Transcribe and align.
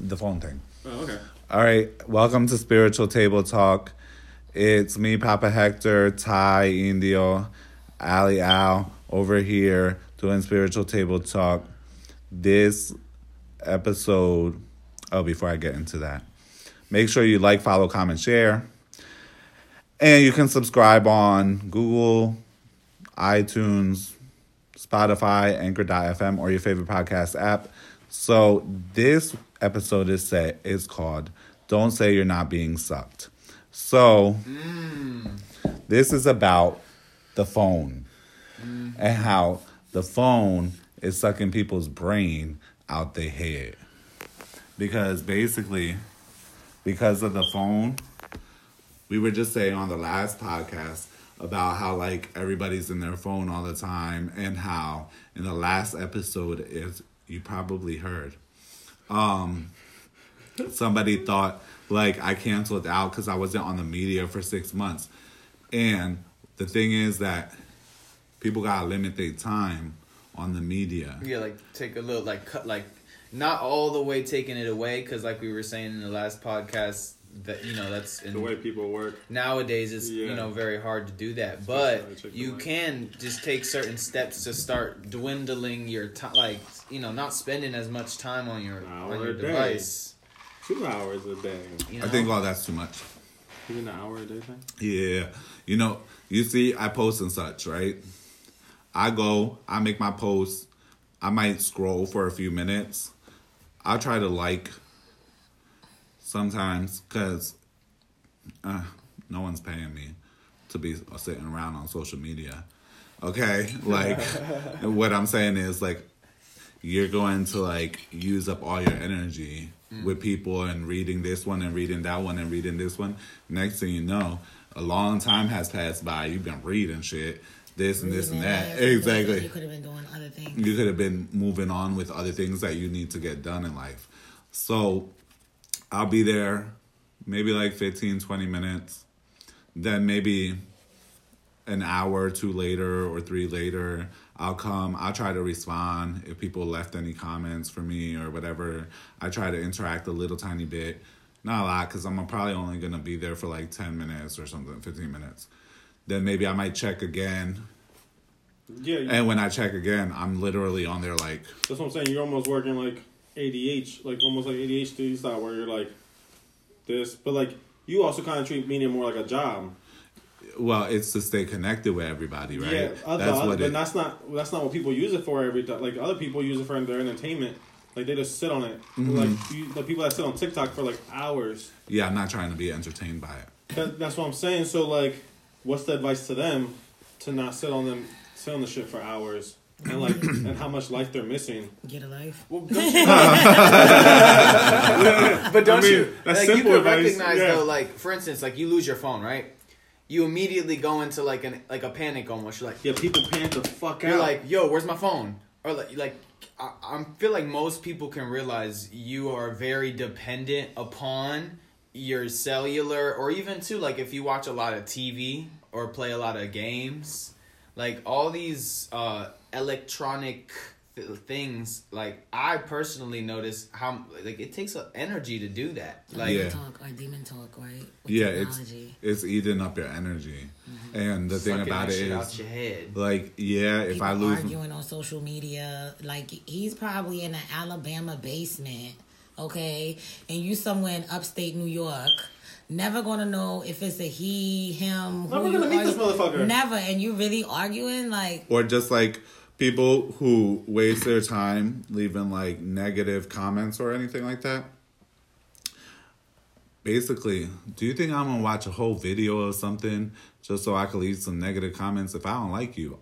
the 0.00 0.16
phone 0.16 0.40
thing. 0.40 0.60
Oh, 0.84 1.02
okay. 1.02 1.18
All 1.50 1.62
right, 1.62 1.90
welcome 2.08 2.46
to 2.48 2.58
Spiritual 2.58 3.08
Table 3.08 3.42
Talk. 3.42 3.92
It's 4.54 4.98
me, 4.98 5.16
Papa 5.16 5.50
Hector, 5.50 6.10
Ty, 6.10 6.68
Indio, 6.68 7.46
Ali 8.00 8.40
Al 8.40 8.92
over 9.10 9.38
here 9.38 9.98
doing 10.18 10.42
Spiritual 10.42 10.84
Table 10.84 11.20
Talk. 11.20 11.64
This 12.30 12.92
episode, 13.62 14.60
oh, 15.12 15.22
before 15.22 15.48
I 15.48 15.56
get 15.56 15.74
into 15.74 15.98
that, 15.98 16.22
make 16.90 17.08
sure 17.08 17.24
you 17.24 17.38
like, 17.38 17.60
follow, 17.60 17.88
comment, 17.88 18.20
share. 18.20 18.66
And 20.00 20.24
you 20.24 20.32
can 20.32 20.48
subscribe 20.48 21.06
on 21.06 21.58
Google, 21.70 22.36
iTunes, 23.16 24.12
Spotify, 24.76 25.58
Anchor.fm, 25.58 26.38
or 26.38 26.50
your 26.50 26.60
favorite 26.60 26.86
podcast 26.86 27.40
app. 27.40 27.68
So 28.08 28.66
this 28.94 29.34
episode 29.60 30.08
is 30.08 30.26
set 30.26 30.60
is 30.64 30.86
called 30.86 31.30
Don't 31.68 31.90
Say 31.90 32.14
You're 32.14 32.24
Not 32.24 32.50
Being 32.50 32.76
Sucked. 32.76 33.28
So 33.70 34.36
mm. 34.48 35.38
this 35.88 36.12
is 36.12 36.26
about 36.26 36.80
the 37.34 37.44
phone 37.44 38.06
mm. 38.60 38.94
and 38.98 39.16
how 39.16 39.60
the 39.92 40.02
phone 40.02 40.72
is 41.02 41.18
sucking 41.18 41.50
people's 41.50 41.88
brain 41.88 42.58
out 42.88 43.14
their 43.14 43.30
head. 43.30 43.76
Because 44.78 45.22
basically, 45.22 45.96
because 46.84 47.22
of 47.22 47.32
the 47.32 47.44
phone, 47.52 47.96
we 49.08 49.18
were 49.18 49.30
just 49.30 49.52
saying 49.52 49.74
on 49.74 49.88
the 49.88 49.96
last 49.96 50.38
podcast 50.38 51.06
about 51.38 51.76
how 51.76 51.94
like 51.96 52.30
everybody's 52.34 52.90
in 52.90 53.00
their 53.00 53.16
phone 53.16 53.48
all 53.48 53.62
the 53.62 53.74
time 53.74 54.32
and 54.36 54.56
how 54.56 55.08
in 55.34 55.44
the 55.44 55.52
last 55.52 55.94
episode 55.94 56.60
is 56.60 57.02
you 57.26 57.40
probably 57.40 57.96
heard 57.98 58.34
um 59.08 59.70
somebody 60.70 61.24
thought 61.24 61.62
like 61.88 62.22
I 62.22 62.34
canceled 62.34 62.86
out 62.86 63.10
because 63.10 63.28
I 63.28 63.36
wasn't 63.36 63.64
on 63.64 63.76
the 63.76 63.84
media 63.84 64.26
for 64.26 64.42
six 64.42 64.74
months. 64.74 65.08
And 65.72 66.24
the 66.56 66.66
thing 66.66 66.92
is 66.92 67.18
that 67.18 67.54
people 68.40 68.62
gotta 68.62 68.86
limit 68.86 69.16
their 69.16 69.32
time 69.32 69.94
on 70.34 70.54
the 70.54 70.60
media. 70.60 71.18
Yeah, 71.22 71.38
like 71.38 71.58
take 71.72 71.96
a 71.96 72.00
little 72.00 72.22
like 72.22 72.44
cut 72.44 72.66
like 72.66 72.84
not 73.32 73.60
all 73.60 73.90
the 73.90 74.02
way 74.02 74.22
taking 74.22 74.56
it 74.56 74.68
away 74.68 75.02
because 75.02 75.24
like 75.24 75.40
we 75.40 75.52
were 75.52 75.62
saying 75.62 75.92
in 75.92 76.00
the 76.00 76.08
last 76.08 76.42
podcast 76.42 77.12
that 77.44 77.64
you 77.64 77.74
know 77.76 77.90
that's 77.90 78.22
in, 78.22 78.32
The 78.32 78.40
way 78.40 78.56
people 78.56 78.88
work. 78.90 79.14
nowadays 79.30 79.92
it's 79.92 80.08
you 80.08 80.34
know 80.34 80.50
very 80.50 80.80
hard 80.80 81.06
to 81.08 81.12
do 81.12 81.34
that 81.34 81.66
but 81.66 82.24
you 82.32 82.56
can 82.56 83.10
just 83.18 83.44
take 83.44 83.64
certain 83.64 83.96
steps 83.96 84.44
to 84.44 84.54
start 84.54 85.10
dwindling 85.10 85.88
your 85.88 86.08
time 86.08 86.32
like 86.34 86.58
you 86.90 86.98
know 87.00 87.12
not 87.12 87.34
spending 87.34 87.74
as 87.74 87.88
much 87.88 88.18
time 88.18 88.48
on 88.48 88.64
your 88.64 88.84
Hour 88.86 89.14
on 89.14 89.20
your 89.20 89.30
a 89.30 89.34
day. 89.34 89.40
device 89.48 90.14
Two 90.66 90.84
hours 90.86 91.24
a 91.26 91.36
day. 91.36 91.60
you 91.90 92.00
know 92.00 92.06
I 92.06 92.08
think 92.08 92.28
all 92.28 92.42
that's 92.42 92.66
too 92.66 92.72
much. 92.72 93.00
Even 93.70 93.86
an 93.88 93.94
hour 94.00 94.16
a 94.18 94.24
day 94.24 94.40
thing? 94.40 94.60
Yeah. 94.80 95.28
You 95.64 95.76
know, 95.76 96.00
you 96.28 96.42
see, 96.44 96.74
I 96.76 96.88
post 96.88 97.20
and 97.20 97.30
such, 97.30 97.66
right? 97.66 97.96
I 98.94 99.10
go, 99.10 99.58
I 99.68 99.78
make 99.80 100.00
my 100.00 100.10
post. 100.10 100.68
I 101.22 101.30
might 101.30 101.60
scroll 101.60 102.04
for 102.06 102.26
a 102.26 102.30
few 102.32 102.50
minutes. 102.50 103.12
I 103.84 103.96
try 103.98 104.18
to 104.18 104.26
like 104.28 104.70
sometimes 106.26 107.02
because 107.02 107.54
uh, 108.64 108.82
no 109.30 109.40
one's 109.40 109.60
paying 109.60 109.94
me 109.94 110.08
to 110.68 110.78
be 110.78 110.96
sitting 111.16 111.46
around 111.46 111.76
on 111.76 111.86
social 111.86 112.18
media. 112.18 112.64
Okay? 113.22 113.72
Like, 113.84 114.20
what 114.82 115.12
I'm 115.12 115.26
saying 115.26 115.56
is, 115.56 115.80
like, 115.80 116.06
you're 116.82 117.08
going 117.08 117.44
to 117.46 117.58
like 117.58 118.00
use 118.10 118.48
up 118.48 118.62
all 118.62 118.82
your 118.82 118.94
energy 118.94 119.70
with 120.04 120.20
people 120.20 120.64
and 120.64 120.86
reading 120.86 121.22
this 121.22 121.46
one 121.46 121.62
and 121.62 121.74
reading 121.74 122.02
that 122.02 122.20
one 122.22 122.38
and 122.38 122.50
reading 122.50 122.76
this 122.76 122.98
one. 122.98 123.16
Next 123.48 123.80
thing 123.80 123.90
you 123.90 124.02
know, 124.02 124.40
a 124.74 124.82
long 124.82 125.20
time 125.20 125.48
has 125.48 125.70
passed 125.70 126.04
by. 126.04 126.26
You've 126.26 126.44
been 126.44 126.62
reading 126.62 127.00
shit, 127.02 127.42
this 127.76 128.02
and 128.02 128.12
this 128.12 128.30
and 128.30 128.42
that. 128.42 128.80
Exactly. 128.80 129.44
You 129.44 129.48
could 129.48 129.62
have 129.62 129.70
been 129.70 129.82
doing 129.82 130.04
other 130.14 130.28
things. 130.28 130.66
You 130.66 130.76
could 130.76 130.88
have 130.88 130.98
been 130.98 131.28
moving 131.32 131.70
on 131.70 131.94
with 131.96 132.10
other 132.10 132.32
things 132.32 132.60
that 132.60 132.74
you 132.74 132.88
need 132.88 133.12
to 133.12 133.18
get 133.18 133.42
done 133.42 133.64
in 133.64 133.74
life. 133.74 134.08
So 134.50 135.10
I'll 135.90 136.06
be 136.06 136.22
there 136.22 136.72
maybe 137.26 137.52
like 137.52 137.74
15, 137.74 138.20
20 138.20 138.46
minutes. 138.46 139.04
Then 139.74 140.06
maybe 140.06 140.58
an 141.66 141.82
hour 141.82 142.22
or 142.22 142.30
two 142.30 142.52
later 142.52 143.06
or 143.06 143.20
three 143.20 143.48
later, 143.48 144.08
I'll 144.36 144.54
come. 144.54 144.96
I'll 144.98 145.12
try 145.12 145.32
to 145.32 145.42
respond 145.42 146.22
if 146.26 146.38
people 146.38 146.64
left 146.64 146.94
any 146.94 147.12
comments 147.12 147.68
for 147.68 147.80
me 147.80 148.16
or 148.16 148.30
whatever. 148.30 148.88
I 149.20 149.28
try 149.28 149.50
to 149.50 149.60
interact 149.60 150.06
a 150.06 150.12
little 150.12 150.36
tiny 150.36 150.64
bit. 150.64 151.02
Not 151.42 151.62
a 151.62 151.64
lot 151.64 151.88
because 151.88 152.04
I'm 152.04 152.24
probably 152.26 152.54
only 152.54 152.78
going 152.78 152.92
to 152.92 152.98
be 152.98 153.16
there 153.16 153.36
for 153.36 153.48
like 153.48 153.70
10 153.70 153.98
minutes 153.98 154.38
or 154.38 154.46
something, 154.46 154.80
15 154.80 155.10
minutes. 155.10 155.48
Then 156.06 156.24
maybe 156.24 156.46
I 156.46 156.52
might 156.52 156.74
check 156.74 157.02
again. 157.02 157.62
Yeah, 158.82 158.98
And 159.08 159.28
when 159.28 159.38
I 159.38 159.48
check 159.48 159.74
again, 159.74 160.12
I'm 160.14 160.40
literally 160.40 160.86
on 160.86 161.00
there 161.00 161.14
like, 161.16 161.42
that's 161.68 161.78
what 161.78 161.86
I'm 161.86 161.90
saying. 161.90 162.08
You're 162.08 162.22
almost 162.22 162.48
working 162.48 162.76
like 162.76 163.00
ADH, 163.36 164.04
like 164.04 164.18
almost 164.22 164.46
like 164.46 164.56
ADHD 164.56 165.16
style, 165.16 165.40
where 165.40 165.54
you're 165.54 165.66
like 165.66 165.90
this, 166.86 167.14
but 167.14 167.34
like 167.34 167.50
you 167.86 168.02
also 168.02 168.22
kind 168.22 168.40
of 168.40 168.46
treat 168.46 168.66
media 168.66 168.88
more 168.88 169.04
like 169.12 169.24
a 169.24 169.26
job. 169.28 169.74
well, 170.58 170.84
it's 170.84 171.12
to 171.12 171.20
stay 171.20 171.44
connected 171.44 171.94
with 171.94 172.06
everybody, 172.06 172.58
right? 172.58 172.72
Yeah, 172.72 172.88
other, 173.04 173.24
That's 173.24 173.38
other- 173.38 173.48
what 173.50 173.58
but 173.58 173.66
it. 173.66 173.72
that's 173.72 173.94
not 173.94 174.34
that's 174.34 174.52
not 174.52 174.62
what 174.64 174.72
people 174.72 174.92
use 174.92 175.12
it 175.12 175.24
for 175.24 175.44
every 175.44 175.64
time. 175.64 175.80
Like 175.82 175.96
other 175.98 176.14
people 176.14 176.42
use 176.42 176.60
it 176.60 176.64
for 176.64 176.80
their 176.80 177.00
entertainment. 177.00 177.56
Like 177.94 178.06
they 178.06 178.14
just 178.14 178.38
sit 178.38 178.50
on 178.50 178.62
it. 178.64 178.80
Mm-hmm. 178.96 179.16
Like 179.16 179.50
you, 179.52 179.72
the 179.72 179.82
people 179.82 180.02
that 180.04 180.12
sit 180.12 180.24
on 180.24 180.34
TikTok 180.34 180.72
for 180.74 180.82
like 180.82 180.98
hours. 181.12 181.70
Yeah, 181.88 182.06
I'm 182.06 182.14
not 182.14 182.28
trying 182.30 182.50
to 182.50 182.56
be 182.56 182.70
entertained 182.72 183.20
by 183.22 183.34
it. 183.36 183.74
That, 183.74 183.98
that's 183.98 184.16
what 184.16 184.26
I'm 184.26 184.32
saying. 184.34 184.66
So 184.66 184.86
like, 184.88 185.16
what's 185.64 185.84
the 185.84 185.94
advice 185.94 186.26
to 186.28 186.34
them 186.34 186.74
to 187.20 187.32
not 187.32 187.54
sit 187.54 187.70
on 187.70 187.86
them 187.86 188.06
sit 188.34 188.54
on 188.54 188.60
the 188.60 188.66
shit 188.66 188.86
for 188.88 189.00
hours 189.00 189.56
and 189.84 190.00
like 190.00 190.22
and 190.22 190.56
how 190.56 190.68
much 190.68 190.90
life 190.90 191.12
they're 191.12 191.22
missing? 191.22 191.68
Get 191.86 192.02
a 192.02 192.08
life. 192.08 192.46
but 192.50 192.60
don't 195.64 195.82
mean, 195.82 195.92
you 195.92 196.12
that's 196.24 196.40
like 196.40 196.48
you 196.48 196.54
simple 196.54 196.72
could 196.72 196.78
advice, 196.78 197.04
recognize 197.04 197.38
yeah. 197.38 197.54
though 197.54 197.64
like 197.64 197.92
for 197.98 198.12
instance 198.12 198.40
like 198.42 198.56
you 198.56 198.68
lose 198.68 198.86
your 198.86 198.96
phone 198.96 199.20
right 199.22 199.52
you 200.08 200.24
immediately 200.24 200.76
go 200.76 201.00
into 201.02 201.22
like 201.22 201.44
an 201.44 201.62
like 201.68 201.82
a 201.82 201.90
panic 201.90 202.30
almost 202.30 202.60
you're 202.60 202.70
like 202.70 202.84
Yeah, 202.84 202.92
people 202.94 203.22
panic 203.30 203.50
the 203.52 203.62
fuck 203.62 204.04
out. 204.04 204.10
You're 204.10 204.18
like, 204.18 204.42
yo, 204.46 204.68
where's 204.68 204.84
my 204.84 204.96
phone? 204.96 205.40
Or 205.64 205.72
like, 205.72 205.96
like 205.96 206.16
I, 206.58 206.72
I 206.82 207.04
feel 207.18 207.32
like 207.32 207.44
most 207.44 207.82
people 207.82 208.08
can 208.08 208.28
realize 208.28 208.92
you 208.92 209.30
are 209.30 209.50
very 209.50 209.92
dependent 209.92 210.70
upon 210.76 211.58
your 211.92 212.28
cellular, 212.28 213.14
or 213.14 213.30
even 213.30 213.60
too, 213.60 213.78
like 213.78 213.98
if 213.98 214.12
you 214.12 214.22
watch 214.22 214.46
a 214.46 214.52
lot 214.52 214.74
of 214.74 214.84
TV 214.84 215.46
or 215.72 215.88
play 215.88 216.12
a 216.12 216.18
lot 216.18 216.36
of 216.36 216.52
games, 216.52 217.34
like 217.74 218.00
all 218.06 218.30
these 218.30 218.88
uh, 218.92 219.30
electronic 219.56 220.52
things. 221.26 221.82
Like 221.90 222.26
I 222.32 222.56
personally 222.56 223.20
notice 223.20 223.68
how 223.72 224.04
like 224.24 224.40
it 224.40 224.52
takes 224.52 224.76
energy 224.94 225.38
to 225.40 225.48
do 225.48 225.72
that. 225.74 226.04
Like 226.12 226.30
Yeah. 226.30 226.48
Demon 226.48 226.52
talk 226.52 226.80
or 226.80 226.88
demon 226.88 227.24
talk, 227.24 227.58
right? 227.58 227.84
With 228.02 228.12
yeah, 228.12 228.26
it's 228.26 228.56
technology. 228.56 228.96
it's 229.02 229.24
eating 229.24 229.60
up 229.60 229.76
your 229.76 229.88
energy, 229.88 230.48
mm-hmm. 230.68 230.96
and 230.96 231.30
the 231.30 231.38
thing 231.38 231.60
about 231.60 231.88
that 231.88 231.98
it 231.98 232.12
out 232.12 232.38
your 232.38 232.48
head. 232.48 232.96
like, 232.96 233.34
yeah, 233.36 233.82
if 233.82 233.94
People 233.94 234.06
I 234.06 234.12
lose, 234.14 234.38
arguing 234.38 234.72
on 234.72 234.82
social 234.82 235.20
media, 235.20 235.94
like 236.02 236.30
he's 236.30 236.74
probably 236.74 237.22
in 237.22 237.34
an 237.34 237.42
Alabama 237.54 238.16
basement, 238.16 238.94
okay, 239.38 239.98
and 240.28 240.38
you 240.38 240.54
somewhere 240.54 240.96
in 240.96 241.04
upstate 241.10 241.56
New 241.56 241.66
York. 241.66 242.08
Never 242.68 243.00
gonna 243.02 243.26
know 243.26 243.62
if 243.64 243.80
it's 243.80 244.00
a 244.00 244.08
he, 244.08 244.72
him. 244.72 245.30
Never 245.30 245.44
who 245.44 245.52
gonna 245.52 245.72
you 245.72 245.78
meet 245.78 245.84
this 245.84 245.94
motherfucker. 245.94 246.46
Never, 246.48 246.74
and 246.74 247.00
you 247.00 247.12
really 247.12 247.44
arguing 247.44 248.10
like 248.10 248.46
or 248.48 248.64
just 248.64 248.90
like 248.90 249.20
people 249.58 250.12
who 250.12 250.62
waste 250.66 251.04
their 251.04 251.20
time 251.20 251.84
leaving 251.90 252.30
like 252.30 252.60
negative 252.60 253.28
comments 253.28 253.80
or 253.80 253.92
anything 253.92 254.24
like 254.24 254.42
that. 254.42 254.64
Basically, 256.82 257.48
do 257.74 257.84
you 257.84 257.94
think 257.94 258.12
I'm 258.12 258.26
gonna 258.26 258.42
watch 258.42 258.66
a 258.66 258.70
whole 258.70 258.94
video 258.94 259.48
or 259.48 259.52
something 259.52 260.12
just 260.42 260.64
so 260.64 260.76
I 260.76 260.86
can 260.86 261.00
leave 261.00 261.18
some 261.18 261.38
negative 261.38 261.72
comments? 261.72 262.14
If 262.14 262.26
I 262.26 262.34
don't 262.34 262.52
like 262.52 262.76
you, 262.76 262.98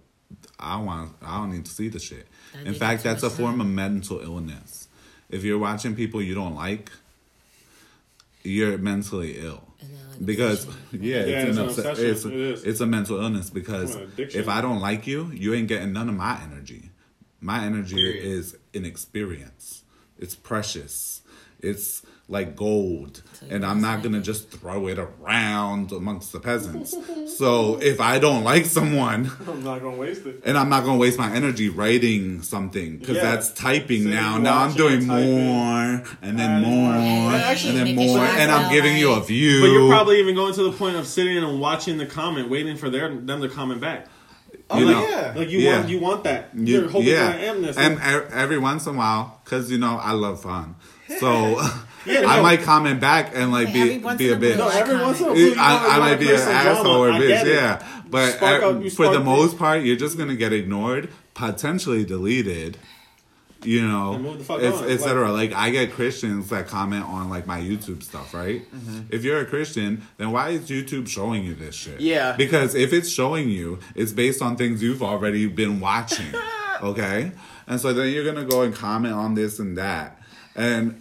I 0.59 0.77
want 0.77 1.13
I 1.23 1.37
don't 1.39 1.53
need 1.53 1.67
to 1.67 1.71
see 1.71 1.89
the 1.89 1.99
shit. 1.99 2.27
I 2.55 2.69
In 2.69 2.75
fact, 2.75 3.03
that's 3.03 3.23
a 3.23 3.31
form 3.31 3.61
of 3.61 3.67
mental 3.67 4.21
illness. 4.21 4.89
If 5.29 5.45
you're 5.45 5.59
watching 5.59 5.95
people 5.95 6.23
you 6.23 6.35
don't 6.35 6.55
like, 6.55 6.91
you're 8.43 8.79
mentally 8.79 9.39
ill. 9.39 9.64
Isn't 9.85 9.97
that 9.99 10.11
like 10.19 10.27
Because 10.27 10.65
obsession? 10.65 11.03
yeah, 11.03 11.15
Yeah, 11.15 11.21
it's, 11.23 11.49
it's 11.49 11.57
an 11.59 11.63
an 11.65 11.69
obse- 11.69 11.79
obsession. 11.79 12.11
it's, 12.11 12.25
It 12.25 12.33
is. 12.35 12.65
it's 12.65 12.81
a 12.81 12.87
mental 12.87 13.21
illness 13.21 13.51
because 13.51 13.97
It's 14.17 14.35
if 14.35 14.49
I 14.49 14.61
don't 14.61 14.81
like 14.81 15.07
you, 15.07 15.31
you 15.33 15.55
ain't 15.55 15.69
getting 15.69 15.93
none 15.93 16.09
of 16.09 16.15
my 16.15 16.41
energy. 16.43 16.91
My 17.41 17.65
energy 17.65 17.97
Period. 17.97 18.25
is 18.25 18.57
an 18.73 18.85
experience. 18.85 19.83
It's 20.19 20.35
precious. 20.35 21.21
It's 21.65 22.03
like 22.27 22.57
gold 22.57 23.23
So 23.35 23.47
and 23.51 23.67
i'm 23.67 23.83
not 23.83 24.03
gonna 24.03 24.23
just 24.23 24.49
throw 24.51 24.87
it 24.89 24.99
around 24.99 25.93
amongst 25.93 26.33
the 26.33 26.41
peasants 26.41 26.95
so 27.39 27.79
if 27.83 28.01
i 28.01 28.19
don't 28.19 28.45
like 28.45 28.65
someone 28.65 29.31
I'm 29.49 29.63
not 29.63 29.83
gonna 29.83 29.97
waste 29.97 30.25
it. 30.25 30.41
and 30.47 30.57
I'm 30.57 30.71
not 30.71 30.85
gonna 30.85 30.97
waste 30.99 31.19
my 31.19 31.31
energy 31.35 31.69
writing 31.69 32.41
something 32.41 32.97
because 32.99 33.17
Yeah. 33.17 33.23
that's 33.31 33.53
typing 33.53 34.05
Sitting, 34.05 34.11
now. 34.15 34.39
Now 34.39 34.59
I'm 34.63 34.71
watching, 34.71 34.77
doing 34.89 35.07
typing. 35.07 35.45
more 35.45 36.03
and 36.23 36.39
then 36.39 36.63
more 36.63 36.93
more. 36.95 37.33
and 37.35 37.77
then 37.79 37.95
more, 37.95 38.19
and 38.25 38.51
I 38.51 38.63
I'm 38.65 38.73
giving 38.73 38.97
you 38.97 39.13
a 39.13 39.21
view. 39.23 39.61
But 39.61 39.67
you're 39.75 39.91
probably 39.91 40.19
even 40.21 40.35
going 40.35 40.55
to 40.55 40.63
the 40.63 40.73
point 40.73 40.97
of 40.97 41.07
sitting 41.07 41.37
and 41.37 41.61
watching 41.61 41.99
the 41.99 42.07
comment, 42.07 42.49
waiting 42.49 42.77
for 42.77 42.89
their 42.89 43.09
them 43.15 43.43
to 43.43 43.49
comment 43.49 43.81
back. 43.83 44.07
Oh 44.71 44.79
You 44.79 44.87
know, 44.87 45.07
yeah. 45.09 45.35
Like 45.37 45.51
you 45.51 45.59
Yeah. 45.61 45.77
want 45.79 45.89
you 45.91 45.99
want 46.01 46.25
that. 46.25 46.51
You- 46.55 46.65
You're 46.81 46.89
hoping 46.89 47.09
yeah, 47.09 47.33
for 47.33 47.39
an 47.39 47.45
amnesty. 47.45 47.83
and 47.83 47.95
e- 47.99 48.29
every 48.33 48.59
once 48.59 48.87
in 48.87 48.95
a 48.95 48.99
while, 48.99 49.41
because 49.45 49.71
you 49.71 49.79
know 49.79 49.99
I 49.99 50.13
love 50.13 50.41
fun, 50.43 50.77
so 51.21 51.61
Yeah, 52.07 52.25
I 52.27 52.43
might 52.43 52.61
comment 52.63 53.01
back 53.01 53.33
and 53.35 53.51
like 53.51 53.73
be 53.73 53.97
be 53.99 54.29
a 54.29 54.35
a 54.35 54.37
bitch. 54.39 54.59
no, 54.59 54.69
I 54.69 54.81
every 54.81 54.97
once 54.97 55.21
in 55.21 55.25
a 55.25 55.29
comment. 55.29 55.55
blue, 55.55 55.63
I, 55.63 55.97
I 55.97 55.99
might 56.01 56.19
be 56.21 56.29
an 56.29 56.35
asshole 56.41 56.87
or 57.05 57.09
a 57.09 57.15
I 57.15 57.21
bitch, 57.21 57.47
yeah. 57.47 57.87
But 58.11 58.35
Spark 58.35 58.63
uh, 58.63 58.69
up- 58.71 58.77
for 58.77 58.83
the 58.83 58.91
spark 58.91 59.25
most 59.25 59.55
it. 59.55 59.59
part, 59.59 59.83
you're 59.85 59.97
just 59.97 60.19
gonna 60.19 60.37
get 60.37 60.53
ignored, 60.53 61.09
potentially 61.33 62.05
deleted. 62.05 62.77
You 63.63 63.89
know, 63.89 64.13
And 64.13 64.23
move 64.25 64.37
the 64.41 64.45
fuck 64.45 64.61
it's, 64.61 64.77
on. 64.77 64.91
et 64.91 64.99
cetera. 64.99 65.33
Like 65.33 65.55
I 65.55 65.71
get 65.71 65.93
Christians 65.93 66.51
that 66.51 66.67
comment 66.69 67.07
on 67.07 67.31
like 67.31 67.47
my 67.47 67.59
YouTube 67.59 68.03
stuff, 68.03 68.35
right? 68.35 68.61
Mm-hmm. 68.71 69.01
If 69.09 69.25
you're 69.25 69.41
a 69.41 69.47
Christian, 69.47 70.03
then 70.19 70.33
why 70.33 70.51
is 70.51 70.69
YouTube 70.69 71.09
showing 71.09 71.45
you 71.45 71.55
this 71.55 71.75
shit? 71.75 71.99
Yeah. 72.03 72.37
because 72.37 72.75
if 72.75 72.93
it's 72.93 73.09
showing 73.09 73.49
you, 73.49 73.79
it's 73.95 74.13
based 74.13 74.43
on 74.43 74.57
things 74.57 74.83
you've 74.83 75.03
already 75.03 75.47
been 75.47 75.81
watching. 75.81 76.27
okay, 76.83 77.33
and 77.67 77.81
so 77.81 77.95
then 77.95 78.13
you're 78.13 78.27
gonna 78.27 78.45
go 78.45 78.61
and 78.61 78.75
comment 78.75 79.15
on 79.15 79.33
this 79.35 79.59
and 79.59 79.79
that, 79.79 80.21
and 80.57 81.01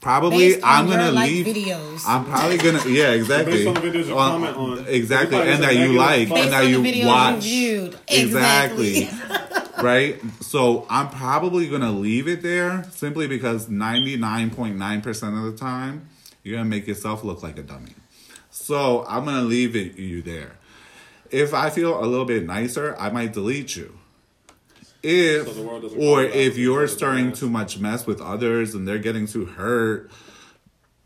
probably 0.00 0.48
Based 0.54 0.60
I'm 0.64 0.86
your 0.88 0.96
gonna 0.98 1.12
leave. 1.12 1.46
videos. 1.46 2.02
I'm 2.06 2.24
probably 2.26 2.58
gonna 2.58 2.82
yeah 2.88 3.12
exactly 3.12 3.52
Based 3.64 3.68
on 3.68 3.74
the 3.74 3.80
videos 3.80 4.06
you 4.08 4.14
comment 4.14 4.56
on. 4.56 4.84
exactly 4.86 5.38
and 5.38 5.62
that 5.62 5.74
you 5.76 5.92
like 5.94 6.28
fuck. 6.28 6.38
and 6.38 6.52
that 6.52 6.66
you 6.66 6.82
the 6.82 6.90
you 6.96 7.06
watch 7.06 7.42
viewed. 7.42 7.98
exactly 8.08 9.04
Exactly. 9.04 9.82
right 9.82 10.20
so 10.40 10.86
I'm 10.90 11.08
probably 11.08 11.68
gonna 11.68 11.90
leave 11.92 12.28
it 12.28 12.42
there 12.42 12.84
simply 12.90 13.26
because 13.26 13.66
99.9 13.66 15.02
percent 15.02 15.36
of 15.36 15.44
the 15.44 15.56
time 15.56 16.08
you're 16.42 16.56
gonna 16.58 16.68
make 16.68 16.86
yourself 16.86 17.24
look 17.24 17.42
like 17.42 17.58
a 17.58 17.62
dummy 17.62 17.94
so 18.50 19.04
I'm 19.08 19.24
gonna 19.24 19.42
leave 19.42 19.74
it 19.74 19.98
you 19.98 20.20
there 20.22 20.52
if 21.30 21.54
I 21.54 21.70
feel 21.70 21.98
a 21.98 22.04
little 22.06 22.26
bit 22.26 22.44
nicer 22.44 22.94
I 22.98 23.08
might 23.10 23.32
delete 23.32 23.74
you 23.74 23.98
if 25.04 25.46
So 25.46 25.52
the 25.52 25.62
world 25.62 25.82
doesn't 25.82 26.02
or 26.02 26.22
if 26.24 26.56
you're 26.56 26.82
the 26.82 26.88
stirring 26.88 27.32
too 27.32 27.50
much 27.50 27.78
mess 27.78 28.06
with 28.06 28.20
others 28.20 28.74
and 28.74 28.86
they're 28.88 28.98
getting 28.98 29.26
too 29.26 29.44
hurt 29.44 30.10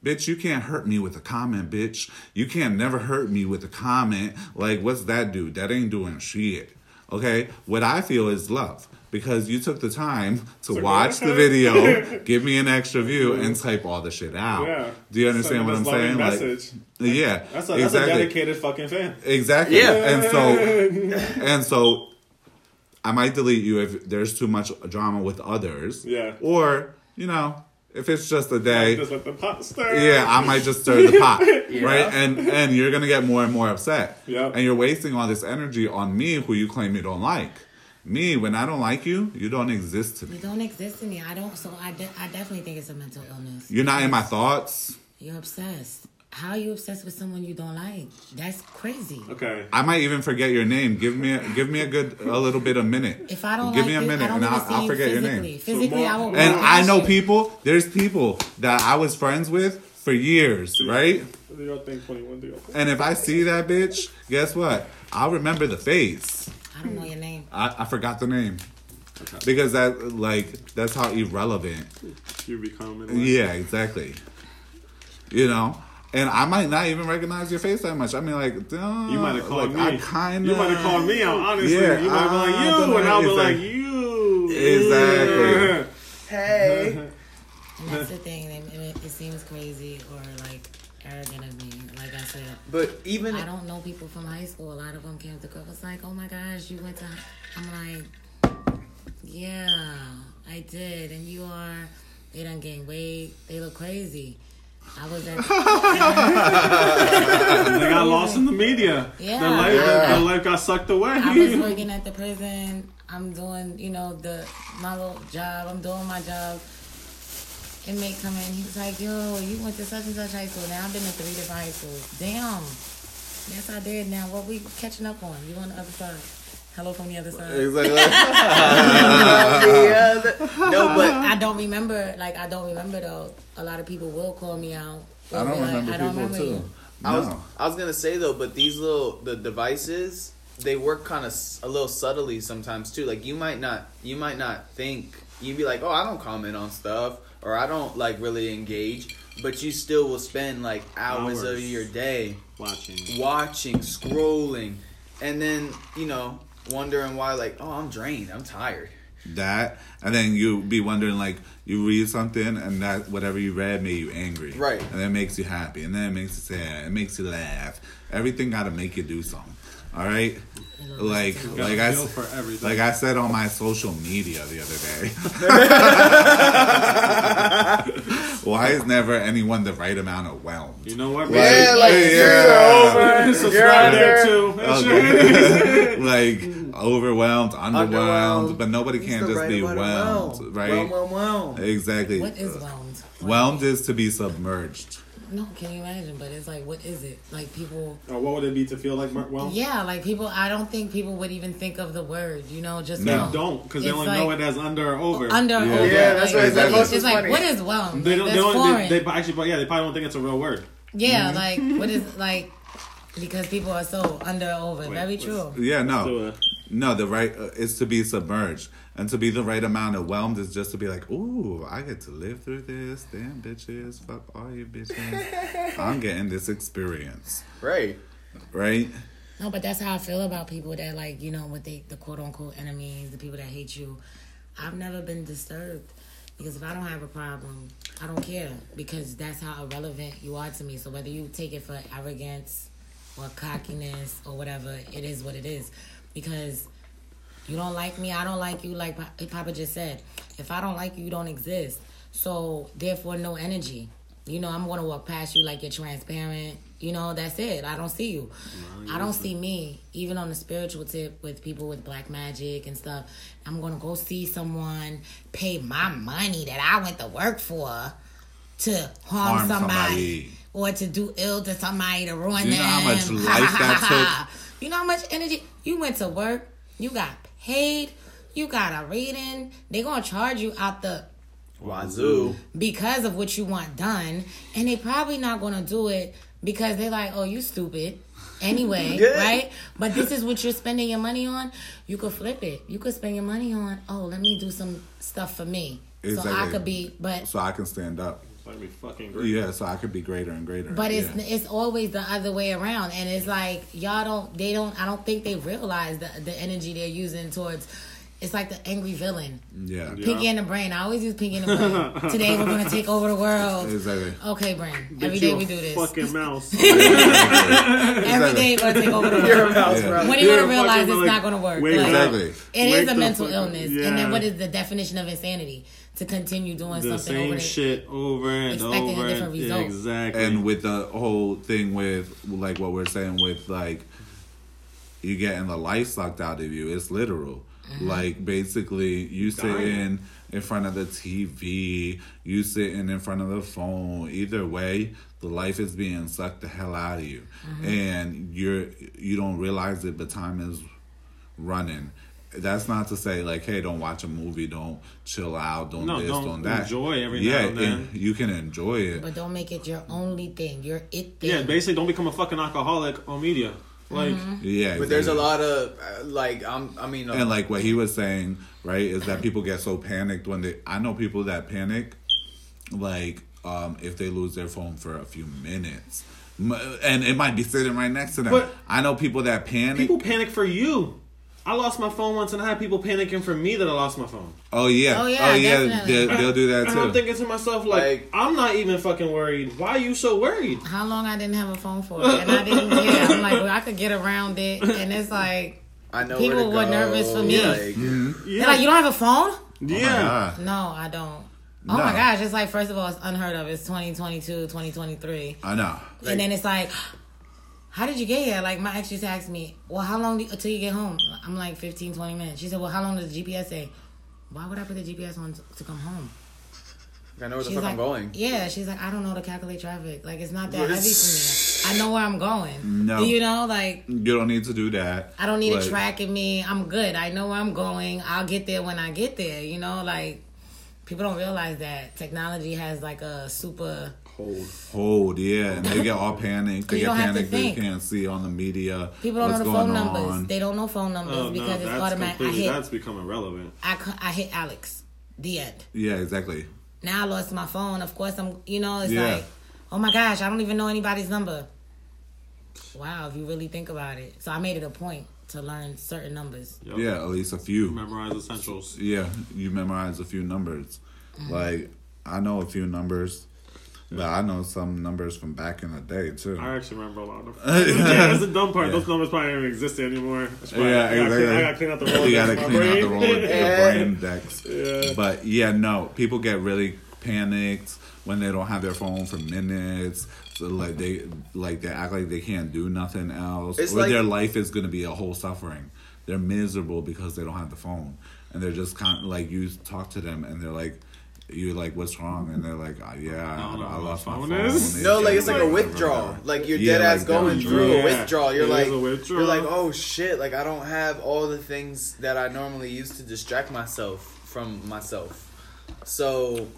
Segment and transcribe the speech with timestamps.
[0.05, 2.09] Bitch, you can't hurt me with a comment, bitch.
[2.33, 4.35] You can't never hurt me with a comment.
[4.55, 5.51] Like, what's that do?
[5.51, 6.77] That ain't doing shit.
[7.11, 7.49] Okay?
[7.67, 8.87] What I feel is love.
[9.11, 13.33] Because you took the time to So watch the video, give me an extra view,
[13.33, 14.67] and type all the shit out.
[14.67, 14.91] Yeah.
[15.11, 16.17] Do you understand Send what I'm saying?
[16.19, 16.73] message.
[17.01, 18.13] Like, yeah, That's a, that's a exactly.
[18.13, 19.17] dedicated fucking fan.
[19.25, 19.79] Exactly.
[19.79, 19.93] Yeah.
[19.93, 22.09] And so and so
[23.09, 26.05] I might delete you if there's too much drama with others.
[26.05, 26.35] Yeah.
[26.41, 27.65] Or, you know,
[27.95, 28.97] if it's just a day.
[28.97, 29.95] Just let the pot stir.
[30.09, 31.41] Yeah, I might just stir the pot,
[31.71, 31.83] Yeah.
[31.91, 32.09] right?
[32.21, 34.23] And and you're gonna get more and more upset.
[34.27, 34.55] Yep.
[34.55, 37.53] And you're wasting all this energy on me, who you claim you don't like.
[38.05, 40.37] Me, when I don't like you, you don't exist to me.
[40.37, 41.23] You don't exist to me.
[41.31, 41.57] I don't.
[41.57, 43.71] So I, de- I definitely think it's a mental illness.
[43.71, 44.97] You're not in my thoughts.
[45.19, 46.07] You're obsessed.
[46.39, 48.07] How are you obsessed with someone you don't like?
[48.37, 49.21] That's crazy.
[49.29, 49.67] Okay.
[49.73, 50.97] I might even forget your name.
[50.97, 53.27] Give me a, give me a good a little bit of minute.
[53.29, 54.89] If I don't give like me a you, minute, I don't and I'll, I'll you
[54.89, 55.59] forget your name.
[55.59, 56.37] Physically, more- I will.
[56.37, 57.09] And I know shit.
[57.09, 57.59] people.
[57.65, 61.25] There's people that I was friends with for years, right?
[61.57, 62.39] Do y'all think 21?
[62.39, 62.79] Do y'all think?
[62.79, 64.87] And if I see that bitch, guess what?
[65.13, 66.49] I'll remember the face.
[66.79, 67.47] I don't know your name.
[67.51, 68.59] I, I forgot the name
[69.45, 71.85] because that like that's how irrelevant.
[72.47, 73.09] You become.
[73.11, 74.15] Yeah, exactly.
[75.33, 75.83] You know,
[76.13, 78.15] and I might not even recognize your face that much.
[78.15, 79.97] I mean, like, You might have called like, me.
[79.97, 80.51] I kind of.
[80.51, 81.75] You might have called me out, honestly.
[81.75, 83.75] Yeah, you might have been like, you, and I'll be like, exactly.
[83.75, 83.89] you.
[84.59, 85.93] Exactly.
[86.29, 87.09] Hey.
[87.87, 88.51] That's the thing.
[88.51, 90.67] It, it, it seems crazy or like
[91.05, 91.71] arrogant of me.
[91.97, 94.73] Like I said, But even I don't know people from high school.
[94.73, 97.05] A lot of them came to girl was like, "Oh my gosh, you went to."
[97.57, 98.75] I'm like,
[99.23, 99.97] "Yeah,
[100.51, 101.89] I did," and you are.
[102.33, 103.35] They done gained weight.
[103.47, 104.37] They look crazy.
[105.01, 105.37] I was at.
[107.79, 109.13] They got lost in the media.
[109.19, 109.41] Yeah.
[109.41, 110.07] Their life, Yeah.
[110.09, 111.11] their life got sucked away.
[111.13, 112.89] I was working at the prison.
[113.09, 114.47] I'm doing, you know, the
[114.81, 115.69] my little job.
[115.69, 116.61] I'm doing my job.
[117.87, 118.53] Inmate come in.
[118.53, 120.69] He was like, "Yo, you went to such and such high school.
[120.69, 122.05] Now I've been to three different high schools.
[122.19, 122.63] Damn.
[123.55, 124.09] Yes, I did.
[124.11, 125.37] Now what we catching up on?
[125.49, 126.21] You on the other side?
[126.79, 127.59] Hello from the other side.
[127.59, 127.91] Exactly.
[130.71, 132.15] no, but I don't remember.
[132.17, 133.35] Like I don't remember though.
[133.57, 135.01] A lot of people will call me out.
[135.33, 136.45] I don't They'll like, remember I don't people remember too.
[136.45, 136.71] you.
[137.05, 141.27] I was I was gonna say though, but these little the devices they work kind
[141.27, 143.07] of a little subtly sometimes too.
[143.07, 146.55] Like you might not you might not think you'd be like, oh, I don't comment
[146.55, 151.43] on stuff or I don't like really engage, but you still will spend like hours,
[151.43, 153.21] of your day Watching.
[153.21, 154.77] watching, scrolling,
[155.21, 156.39] and then you know
[156.71, 158.91] wondering why like oh I'm drained, I'm tired.
[159.35, 163.83] that, and then you be wondering like you read something and that whatever you read
[163.83, 164.81] made you angry, Right.
[164.81, 167.29] And then it makes you happy, and then it makes you sad, it makes you
[167.29, 167.81] laugh.
[168.13, 169.55] Everything got to make you do something.
[169.97, 170.39] All right,
[170.99, 172.69] like like a I feel s- for everything.
[172.69, 175.11] like I said on my social media the other day.
[178.45, 180.87] Why is never anyone the right amount of whelmed?
[180.87, 181.29] You know what?
[181.31, 181.79] Yeah, man?
[181.79, 182.45] like yeah.
[182.45, 182.53] you're
[183.25, 184.29] over, Subscribe you're there under.
[184.29, 184.55] too.
[184.61, 186.41] Oh, like
[186.75, 188.59] overwhelmed, underwhelmed, Underwhelmed.
[188.59, 190.57] but nobody can the just right be whelmed, whelmed.
[190.57, 190.71] right?
[190.71, 191.59] Whelmed, whelmed, whelmed.
[191.61, 192.21] Exactly.
[192.21, 192.97] What is whelmed?
[193.21, 194.99] Whelmed is to be submerged.
[195.31, 196.17] no, can you imagine?
[196.17, 197.19] But it's like, what is it?
[197.33, 197.99] Like people.
[198.09, 199.51] Or what would it be to feel like Mar- well?
[199.53, 200.27] Yeah, like people.
[200.29, 202.47] I don't think people would even think of the word.
[202.49, 203.27] You know, just No.
[203.27, 203.33] know.
[203.33, 205.31] Don't because they only like- know it as under or over.
[205.31, 205.75] under or Yeah.
[205.75, 205.87] over.
[205.87, 208.03] Yeah, that's like, what- it's that's like, what's it's like what is whelm?
[208.03, 208.27] They don't.
[208.27, 210.39] that's They, don't they, they actually, but yeah, they probably don't think it's a real
[210.39, 210.65] word.
[210.95, 212.51] yeah, like what is like
[213.21, 214.83] because people are so under or over.
[214.83, 215.53] Wait, Very true.
[215.59, 216.33] Yeah, So, no, uh,
[216.71, 216.95] no.
[216.95, 220.39] The right uh, is to be submerged, and to be the right amount of whelmed
[220.39, 223.07] is just to be like, ooh, I get to live through this.
[223.13, 225.79] Damn, bitches, fuck all you bitches.
[225.79, 227.99] I'm getting this experience, Right.
[228.53, 228.89] right?
[229.41, 231.97] No, but that's how I feel about people that like you know what they the
[231.97, 233.99] quote unquote enemies, the people that hate you.
[234.61, 235.93] I've never been disturbed
[236.37, 237.69] because if I don't have a problem,
[238.03, 240.77] I don't care because that's how irrelevant you are to me.
[240.77, 242.69] So whether you take it for arrogance
[243.17, 245.71] or cockiness or whatever, it is what it is.
[246.21, 246.67] Because
[247.47, 248.73] you don't like me, I don't like you.
[248.75, 248.97] Like
[249.31, 250.03] Papa just said,
[250.39, 251.81] if I don't like you, you don't exist.
[252.13, 253.89] So therefore, no energy.
[254.27, 256.59] You know, I'm gonna walk past you like you're transparent.
[256.81, 257.65] You know, that's it.
[257.65, 258.31] I don't see you.
[258.93, 262.77] I don't see me, even on the spiritual tip with people with black magic and
[262.77, 263.07] stuff.
[263.47, 265.01] I'm gonna go see someone,
[265.33, 267.93] pay my money that I went to work for
[268.59, 270.31] to harm, Harm somebody, somebody.
[270.53, 272.59] or to do ill to somebody to ruin You them.
[272.61, 274.29] know how much life that
[274.61, 276.49] You know how much energy you went to work,
[276.79, 277.11] you got
[277.43, 277.91] paid,
[278.35, 279.53] you got a reading.
[279.71, 281.05] They're gonna charge you out the
[281.63, 282.35] Wazoo.
[282.57, 284.25] because of what you want done,
[284.57, 287.99] and they probably not gonna do it because they're like, "Oh, you stupid."
[288.41, 289.19] Anyway, Yeah.
[289.25, 289.53] right?
[289.79, 291.53] But this is what you're spending your money on.
[291.87, 292.63] You could flip it.
[292.69, 296.23] You could spend your money on, "Oh, let me do some stuff for me, so
[296.25, 298.25] I could be." But So I can stand up.
[298.49, 299.27] It's like be fucking great.
[299.27, 300.71] Yeah, so I could be greater and greater.
[300.71, 301.35] But it's yeah.
[301.37, 305.05] it's always the other way around, and it's like y'all don't they don't I don't
[305.05, 307.67] think they realize the the energy they're using towards.
[308.21, 310.05] It's like the angry villain, yeah, Yeah.
[310.05, 310.73] Pinky and the Brain.
[310.73, 311.57] I always use Pinky and the
[312.01, 312.11] Brain.
[312.11, 313.71] Today we're gonna take over the world.
[313.71, 314.13] exactly.
[314.27, 314.75] Okay, brain.
[314.99, 315.75] Get Every you day a we do this.
[315.77, 316.53] Fucking mouse.
[316.59, 319.55] Every day we're gonna take over the You're a world.
[319.55, 319.89] mouse, Yeah.
[319.89, 320.09] bro.
[320.09, 321.63] When are you gonna realize it's like, not gonna work?
[321.63, 321.87] wake Like.
[321.87, 322.21] Exactly.
[322.55, 323.87] It Wake is a mental fuck- illness, yeah.
[323.87, 325.65] and then what is the definition of insanity?
[325.99, 329.09] To continue doing the something over same the- shit over and Expecting a over.
[329.09, 329.65] different and, result.
[329.67, 330.25] Exactly.
[330.25, 333.83] and with the whole thing with like what we're saying with like
[335.03, 337.89] you getting the life sucked out of you it's literal mm-hmm.
[337.89, 339.99] like basically you sitting
[340.31, 345.27] in front of the tv you sitting in front of the phone either way the
[345.29, 347.65] life is being sucked the hell out of you mm-hmm.
[347.65, 350.61] and you're you don't realize it but time is
[351.39, 351.91] running
[352.37, 355.99] that's not to say like hey don't watch a movie don't chill out don't No,
[356.01, 357.73] this don't don't that enjoy every yeah now and then.
[357.73, 360.63] and you can enjoy it But don't make it your only thing.
[360.63, 361.31] Your it thing.
[361.31, 363.53] yeah, basically, don't become a fucking alcoholic on media.
[363.91, 366.77] Like, yeah But there's a lot of uh, like I'm.
[366.79, 369.79] I mean, uh, and like what he was saying right is that people get so
[369.79, 371.95] panicked when they i know people that panic
[372.71, 376.05] like um if they lose their phone for a few minutes
[376.39, 379.79] and it might be sitting right next to them But- i know people that panic
[379.79, 381.01] people panic for you.
[381.49, 383.97] I lost my phone once, and I had people panicking for me that I lost
[383.97, 384.33] my phone.
[384.53, 385.93] oh yeah Oh, yeah, oh, definitely.
[386.07, 389.11] they'll, they'll do that And I'm thinking to myself, like, Like- I'm not even fucking
[389.11, 389.59] worried.
[389.59, 390.59] Why are you so worried?
[390.63, 393.07] How long I didn't have a phone for, and I didn't care.
[393.13, 395.63] I'm like, well, I could get around it, and it's like
[395.93, 396.71] I know people where to were go.
[396.71, 397.41] nervous for me.
[397.41, 399.31] Like, Yeah, they're like, you don't have a phone?
[399.31, 400.03] Oh yeah.
[400.37, 400.39] God.
[400.41, 401.25] No, I don't.
[401.71, 401.85] Oh No.
[401.85, 403.47] my gosh, it's like first of all, it's unheard of.
[403.49, 405.77] It's 2022, 2023, i know
[406.07, 406.71] and then it's like.
[407.79, 408.41] How did you get here?
[408.43, 410.73] Like my ex used to ask me, "Well, how long do you, until you get
[410.73, 412.41] home?" I'm like 15, 20 minutes.
[412.41, 413.69] She said, "Well, how long does the GPS say?"
[414.31, 416.11] Why would I put the GPS on to, to come home?
[417.23, 418.11] I know where the She's fuck like, I'm going.
[418.15, 420.05] Yeah, she's like, I don't know to calculate traffic.
[420.05, 421.75] Like it's not that But heavy it's- for me.
[421.77, 422.87] I know where I'm going.
[422.87, 423.03] No.
[423.05, 426.13] you know, like you don't need to do that I don't need But- it tracking
[426.13, 426.43] me.
[426.43, 426.97] I'm good.
[426.97, 428.03] I know where I'm going.
[428.05, 429.41] I'll get there when I get there.
[429.43, 430.23] You know, like
[430.85, 433.93] people don't realize that technology has like a super.
[434.19, 434.47] Hold.
[434.73, 437.81] hold yeah and they get all panicked they get don't have to panicked they can't
[437.81, 440.11] see on the media People don't what's know the phone numbers.
[440.11, 440.27] on.
[440.27, 442.21] They don't know phone numbers Oh, no, because it's that's automatic.
[442.27, 442.53] I hit.
[442.53, 443.53] that's becoming relevant.
[443.63, 444.83] I, I hit Alex.
[445.19, 445.65] The end.
[445.73, 446.47] yeah exactly
[446.83, 447.81] Now I lost my phone.
[447.83, 448.43] Of course, I'm.
[448.47, 449.15] You know, it's Yeah.
[449.15, 449.25] like,
[449.73, 451.47] oh my gosh, I don't even know anybody's number.
[452.75, 454.15] Wow, if you really think about it.
[454.23, 456.59] So I made it a point to learn certain numbers.
[456.65, 456.79] Yep.
[456.79, 458.79] yeah at least a few Memorize essentials.
[458.79, 460.81] yeah, you memorize a few numbers.
[461.21, 461.33] Mm-hmm.
[461.33, 461.71] Like
[462.07, 463.27] I know a few numbers,
[463.91, 466.39] but I know some numbers from back in the day too.
[466.39, 467.77] I actually remember a lot of them.
[467.79, 468.67] yeah, that's the dumb part.
[468.67, 468.73] Yeah.
[468.73, 470.29] Those numbers probably don't even exist anymore.
[470.41, 471.29] That's why Yeah, I, gotta clean.
[471.29, 472.07] I gotta clean out the Rolodex.
[472.09, 472.93] you gotta of my clean out the brain.
[472.93, 473.73] roll Yeah.
[473.73, 474.45] brain decks.
[474.47, 474.93] Yeah.
[474.95, 477.71] But yeah, no, people get really panicked
[478.05, 480.07] when they don't have their phone for minutes.
[480.37, 481.03] So like they
[481.35, 484.51] like they act like they can't do nothing else, It's or like- their life is
[484.51, 485.71] gonna be a whole suffering.
[486.07, 487.99] They're miserable because they don't have the phone,
[488.33, 490.81] and they're just kind of like you talk to them, and they're like,
[491.31, 494.07] you're like, "What's wrong?" And they're like, oh, "Yeah, I don't know I, I lost
[494.07, 494.83] my my phone phone." is.
[494.83, 496.17] No, like it's getting like a withdrawal.
[496.25, 497.43] Like you're Yeah, dead ass like going that.
[497.49, 498.33] through a withdrawal.
[498.33, 499.21] You're It is like a withdrawal.
[499.27, 502.97] you're like, oh shit, like I don't have all the things that I normally use
[502.97, 505.25] to distract myself from myself.
[505.85, 506.49] So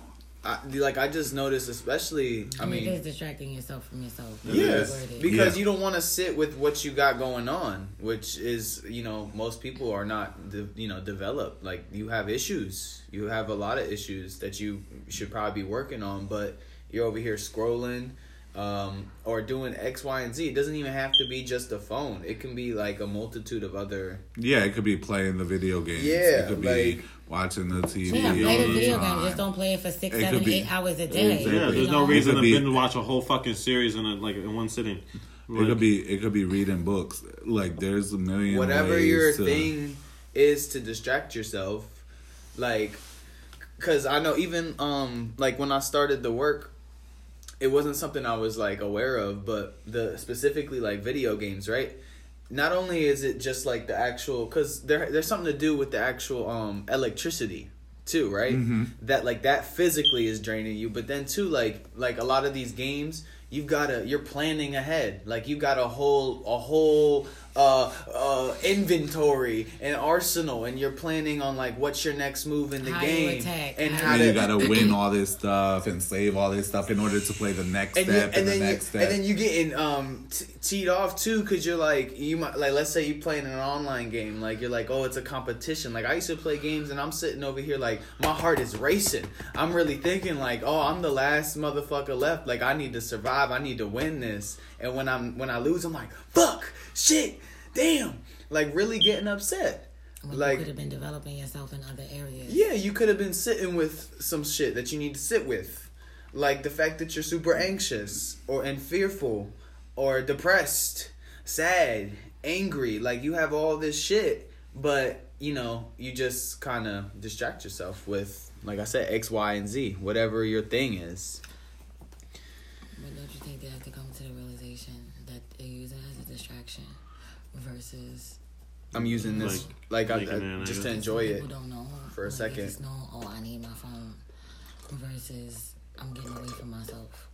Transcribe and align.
I, 0.43 0.59
like 0.73 0.97
I 0.97 1.09
just 1.09 1.35
noticed 1.35 1.69
especially 1.69 2.49
I 2.59 2.63
I 2.63 2.67
mean, 2.67 2.85
mean 2.85 2.93
it 2.95 2.97
is 2.97 3.05
distracting 3.05 3.53
yourself 3.53 3.87
from 3.89 4.03
yourself. 4.03 4.41
Yes. 4.45 5.05
Because 5.21 5.55
Yeah. 5.55 5.59
you 5.59 5.65
don't 5.67 5.81
want 5.81 5.97
to 5.97 6.01
sit 6.01 6.35
with 6.37 6.57
what 6.57 6.83
you 6.85 6.93
got 6.93 7.19
going 7.19 7.47
on, 7.49 7.89
which 7.99 8.39
is 8.39 8.83
you 8.89 9.03
know 9.05 9.31
most 9.35 9.61
people 9.61 9.93
are 9.93 10.07
not 10.07 10.51
de- 10.51 10.69
you 10.77 10.89
know 10.89 11.01
developed. 11.01 11.63
Like 11.63 11.85
you 11.93 12.09
have 12.09 12.31
issues, 12.31 13.03
you 13.11 13.25
have 13.25 13.51
a 13.51 13.55
lot 13.55 13.77
of 13.79 13.93
issues 13.93 14.39
that 14.39 14.59
you 14.61 14.83
should 15.09 15.31
probably 15.31 15.63
be 15.63 15.69
working 15.69 16.03
on, 16.03 16.25
but 16.27 16.59
you're 16.91 17.05
over 17.07 17.19
here 17.19 17.37
scrolling 17.37 18.11
um, 18.57 19.11
or 19.25 19.41
doing 19.43 19.75
X, 19.77 20.03
Y, 20.05 20.21
and 20.23 20.35
Z. 20.35 20.49
It 20.49 20.55
doesn't 20.55 20.75
even 20.75 20.93
have 20.93 21.13
to 21.21 21.27
be 21.29 21.43
just 21.45 21.71
a 21.73 21.79
phone. 21.79 22.23
It 22.27 22.41
can 22.41 22.55
be 22.55 22.73
like 22.75 23.01
a 23.01 23.07
multitude 23.07 23.63
of 23.63 23.75
other. 23.75 24.21
Yeah, 24.37 24.65
it 24.65 24.75
could 24.75 24.85
be 24.85 24.97
playing 24.97 25.39
the 25.39 25.45
video 25.45 25.81
games. 25.81 26.05
Yeah, 26.05 26.15
it 26.45 26.49
could 26.49 26.65
like- 26.65 26.75
be 26.99 27.03
watching 27.29 27.69
the 27.69 27.83
TV. 27.83 28.13
Yeah, 28.21 28.33
play 28.33 28.41
the 28.43 28.45
all 28.67 28.73
video 28.75 28.99
time. 28.99 29.17
game. 29.19 29.25
Just 29.27 29.37
don't 29.37 29.53
play 29.53 29.75
it 29.75 29.81
for 29.81 29.91
six, 29.93 30.17
It 30.17 30.21
seven, 30.21 30.43
be- 30.45 30.55
eight 30.55 30.73
hours 30.73 30.99
a 30.99 31.07
day. 31.07 31.33
Exactly. 31.37 31.57
Yeah, 31.59 31.71
there's 31.71 31.89
no 31.91 32.07
reason 32.07 32.35
to 32.35 32.41
be- 32.41 32.55
binge 32.59 32.75
watch 32.75 32.97
a 32.97 33.03
whole 33.03 33.23
fucking 33.23 33.55
series 33.55 33.95
in 33.95 34.05
a, 34.05 34.15
like 34.17 34.37
in 34.37 34.55
one 34.55 34.69
sitting. 34.69 34.99
It 35.53 35.67
could 35.67 35.81
be 35.81 35.99
it 35.99 36.21
could 36.23 36.33
be 36.33 36.45
reading 36.45 36.85
books. 36.85 37.25
Like 37.45 37.79
there's 37.81 38.13
a 38.13 38.19
million 38.19 38.57
whatever 38.57 38.91
ways 38.91 39.07
your 39.07 39.33
to, 39.35 39.45
thing 39.45 39.97
is 40.33 40.69
to 40.69 40.79
distract 40.81 41.35
yourself 41.35 41.85
like 42.57 42.93
because 43.77 44.07
i 44.07 44.21
know 44.21 44.37
even 44.37 44.77
um 44.79 45.33
like 45.39 45.59
when 45.59 45.73
i 45.73 45.81
started 45.81 46.23
the 46.23 46.31
work 46.31 46.73
it 47.61 47.69
wasn't 47.69 47.95
something 47.95 48.25
i 48.27 48.37
was 48.37 48.57
like 48.57 48.81
aware 48.81 49.17
of 49.17 49.45
but 49.45 49.79
the 49.87 50.17
specifically 50.19 50.81
like 50.81 51.01
video 51.03 51.37
games 51.37 51.69
right? 51.69 51.93
Not 52.53 52.73
only 52.73 53.05
is 53.05 53.23
it 53.23 53.39
just 53.39 53.65
like 53.65 53.87
the 53.87 53.97
actual 53.97 54.45
because 54.47 54.83
there 54.83 55.09
there's 55.13 55.29
something 55.29 55.53
to 55.53 55.57
do 55.57 55.77
with 55.77 55.91
the 55.93 55.99
actual 56.01 56.51
um 56.51 56.85
electricity 56.89 57.71
too 58.07 58.29
right? 58.29 58.57
Mhm. 58.57 58.87
that 59.03 59.25
like 59.25 59.43
that 59.43 59.65
physically 59.67 60.27
is 60.27 60.41
draining 60.41 60.77
you 60.77 60.89
but 60.91 61.07
then 61.07 61.27
too 61.27 61.49
like 61.49 61.85
like 61.95 62.19
a 62.19 62.25
lot 62.25 62.45
of 62.45 62.53
these 62.53 62.73
games 62.73 63.25
you've 63.51 63.67
got 63.67 63.87
to 63.89 64.07
you're 64.07 64.21
planning 64.21 64.75
ahead. 64.77 65.23
Like 65.27 65.49
you 65.49 65.57
got 65.57 65.77
a 65.79 65.89
whole 65.89 66.43
a 66.47 66.59
whole 66.59 67.27
uh 67.57 67.93
uh 68.15 68.55
inventory 68.63 69.67
and 69.81 69.97
arsenal 69.97 70.65
and 70.65 70.79
you're 70.79 70.93
planning 70.93 71.43
on 71.43 71.57
like 71.57 71.77
what's 71.79 72.05
your 72.05 72.15
next 72.15 72.47
move 72.47 72.73
in 72.73 72.85
the 72.85 72.93
How 72.93 73.01
game 73.01 73.41
attack, 73.41 73.75
and 73.79 73.93
how 73.93 74.07
how 74.07 74.13
And 74.15 74.21
to 74.23 74.27
you 74.29 74.33
gotta 74.33 74.59
win 74.59 74.93
all 74.93 75.11
this 75.11 75.31
stuff 75.31 75.87
and 75.87 76.03
save 76.03 76.37
all 76.37 76.51
this 76.51 76.69
stuff 76.69 76.91
in 76.91 77.01
order 77.01 77.21
to 77.21 77.33
play 77.33 77.53
the 77.53 77.65
next 77.65 77.97
and, 77.97 78.07
you, 78.07 78.13
step 78.13 78.29
and, 78.29 78.37
and 78.37 78.47
the 78.47 78.51
then 78.51 78.61
you, 78.61 78.67
next 78.67 78.87
step. 78.87 79.03
and 79.03 79.11
then 79.11 79.25
you 79.25 79.35
getting 79.35 79.75
um 79.75 80.27
t- 80.31 80.47
teed 80.63 80.89
off 80.89 81.17
too 81.17 81.41
because 81.41 81.65
you're 81.67 81.77
like 81.77 82.19
you 82.19 82.37
might 82.37 82.57
like 82.57 82.73
let's 82.73 82.91
say 82.91 83.05
you 83.07 83.17
playing 83.21 83.47
an 83.47 83.59
online 83.59 84.11
game 84.11 84.41
like 84.41 84.61
you're 84.61 84.71
like 84.71 84.91
oh 84.91 85.05
it's 85.05 85.17
a 85.17 85.23
competition. 85.23 85.93
Like 85.93 86.05
I 86.05 86.15
used 86.15 86.29
to 86.29 86.37
play 86.37 86.57
games 86.59 86.91
and 86.91 87.01
I'm 87.01 87.13
sitting 87.13 87.43
over 87.43 87.61
here 87.61 87.79
like 87.79 88.01
my 88.21 88.33
heart 88.33 88.61
is 88.61 88.77
racing. 88.77 89.27
I'm 89.57 89.73
really 89.73 89.97
thinking 89.97 90.39
like 90.39 90.63
oh 90.65 90.81
I'm 90.81 91.03
the 91.03 91.11
last 91.11 91.59
motherfucker 91.59 92.17
left. 92.19 92.47
Like 92.47 92.63
I 92.63 92.75
need 92.75 92.93
to 92.93 93.01
survive. 93.01 93.51
I 93.51 93.59
need 93.59 93.79
to 93.79 93.87
win 93.87 94.21
this 94.21 94.59
and 94.81 94.95
when 94.95 95.09
I'm 95.09 95.37
when 95.39 95.51
I 95.51 95.59
lose 95.59 95.85
I'm 95.85 95.93
like 95.93 96.13
fuck 96.31 96.73
shit 96.95 97.41
damn 97.75 98.19
like 98.49 98.75
really 98.75 98.99
getting 98.99 99.29
upset 99.29 99.93
When 100.23 100.39
like 100.39 100.53
you 100.53 100.59
could 100.59 100.67
have 100.69 100.77
been 100.77 100.89
developing 100.89 101.37
yourself 101.37 101.73
in 101.73 101.81
other 101.85 102.05
areas. 102.13 102.53
yeah, 102.53 102.73
you 102.73 102.93
could 102.93 103.09
have 103.09 103.19
been 103.19 103.33
sitting 103.35 103.77
with 103.77 104.17
some 104.21 104.45
shit 104.45 104.75
that 104.75 104.93
you 104.93 104.99
need 104.99 105.15
to 105.15 105.21
sit 105.21 105.47
with. 105.47 105.89
Like 106.33 106.63
the 106.63 106.71
fact 106.71 106.99
that 106.99 107.17
you're 107.17 107.23
super 107.23 107.55
anxious 107.57 108.37
or 108.47 108.63
and 108.65 108.81
fearful 108.81 109.53
or 109.97 110.21
depressed, 110.23 111.11
sad, 111.45 112.13
angry, 112.45 112.99
like 112.99 113.23
you 113.23 113.33
have 113.35 113.53
all 113.53 113.77
this 113.79 114.01
shit, 114.01 114.51
but 114.75 115.27
you 115.39 115.55
know, 115.55 115.89
you 115.97 116.13
just 116.13 116.61
kind 116.61 116.87
of 116.87 117.21
distract 117.21 117.65
yourself 117.65 118.07
with 118.07 118.51
like 118.63 118.79
I 118.79 118.85
said 118.85 119.13
X, 119.13 119.31
Y, 119.31 119.55
and 119.55 119.67
Z, 119.69 119.97
whatever 120.01 120.45
your 120.45 120.63
thing 120.63 120.95
is. 120.95 121.41
But 122.31 123.17
don't 123.17 123.33
you 123.33 123.41
think 123.41 123.61
they 123.61 123.69
have 123.69 123.83
to 123.85 123.91
come 123.91 124.07
to 124.19 124.23
the 124.23 124.31
realization 124.31 124.95
that 125.27 125.41
they 125.59 125.65
use 125.65 125.93
it 125.93 125.99
as 126.11 126.19
a 126.27 126.29
distraction 126.31 126.85
versus 127.55 128.39
I'm 128.95 129.07
using 129.07 129.39
this 129.39 129.67
like, 129.89 130.11
I, 130.11 130.15
I- 130.15 130.61
I 130.61 130.65
just 130.65 130.83
to 130.83 130.91
enjoy 130.91 131.25
it. 131.25 131.49
don't 131.49 131.69
know 131.71 131.87
for 132.15 132.23
a 132.25 132.27
Like, 132.27 132.33
second. 132.33 132.67
Just 132.67 132.81
know, 132.81 133.09
oh, 133.13 133.29
I 133.29 133.41
need 133.41 133.63
my 133.63 133.69
phone 133.69 134.15
versus 134.93 135.75
I'm 135.99 136.13
getting 136.13 136.31
away 136.37 136.49
from 136.49 136.71
myself. 136.71 137.29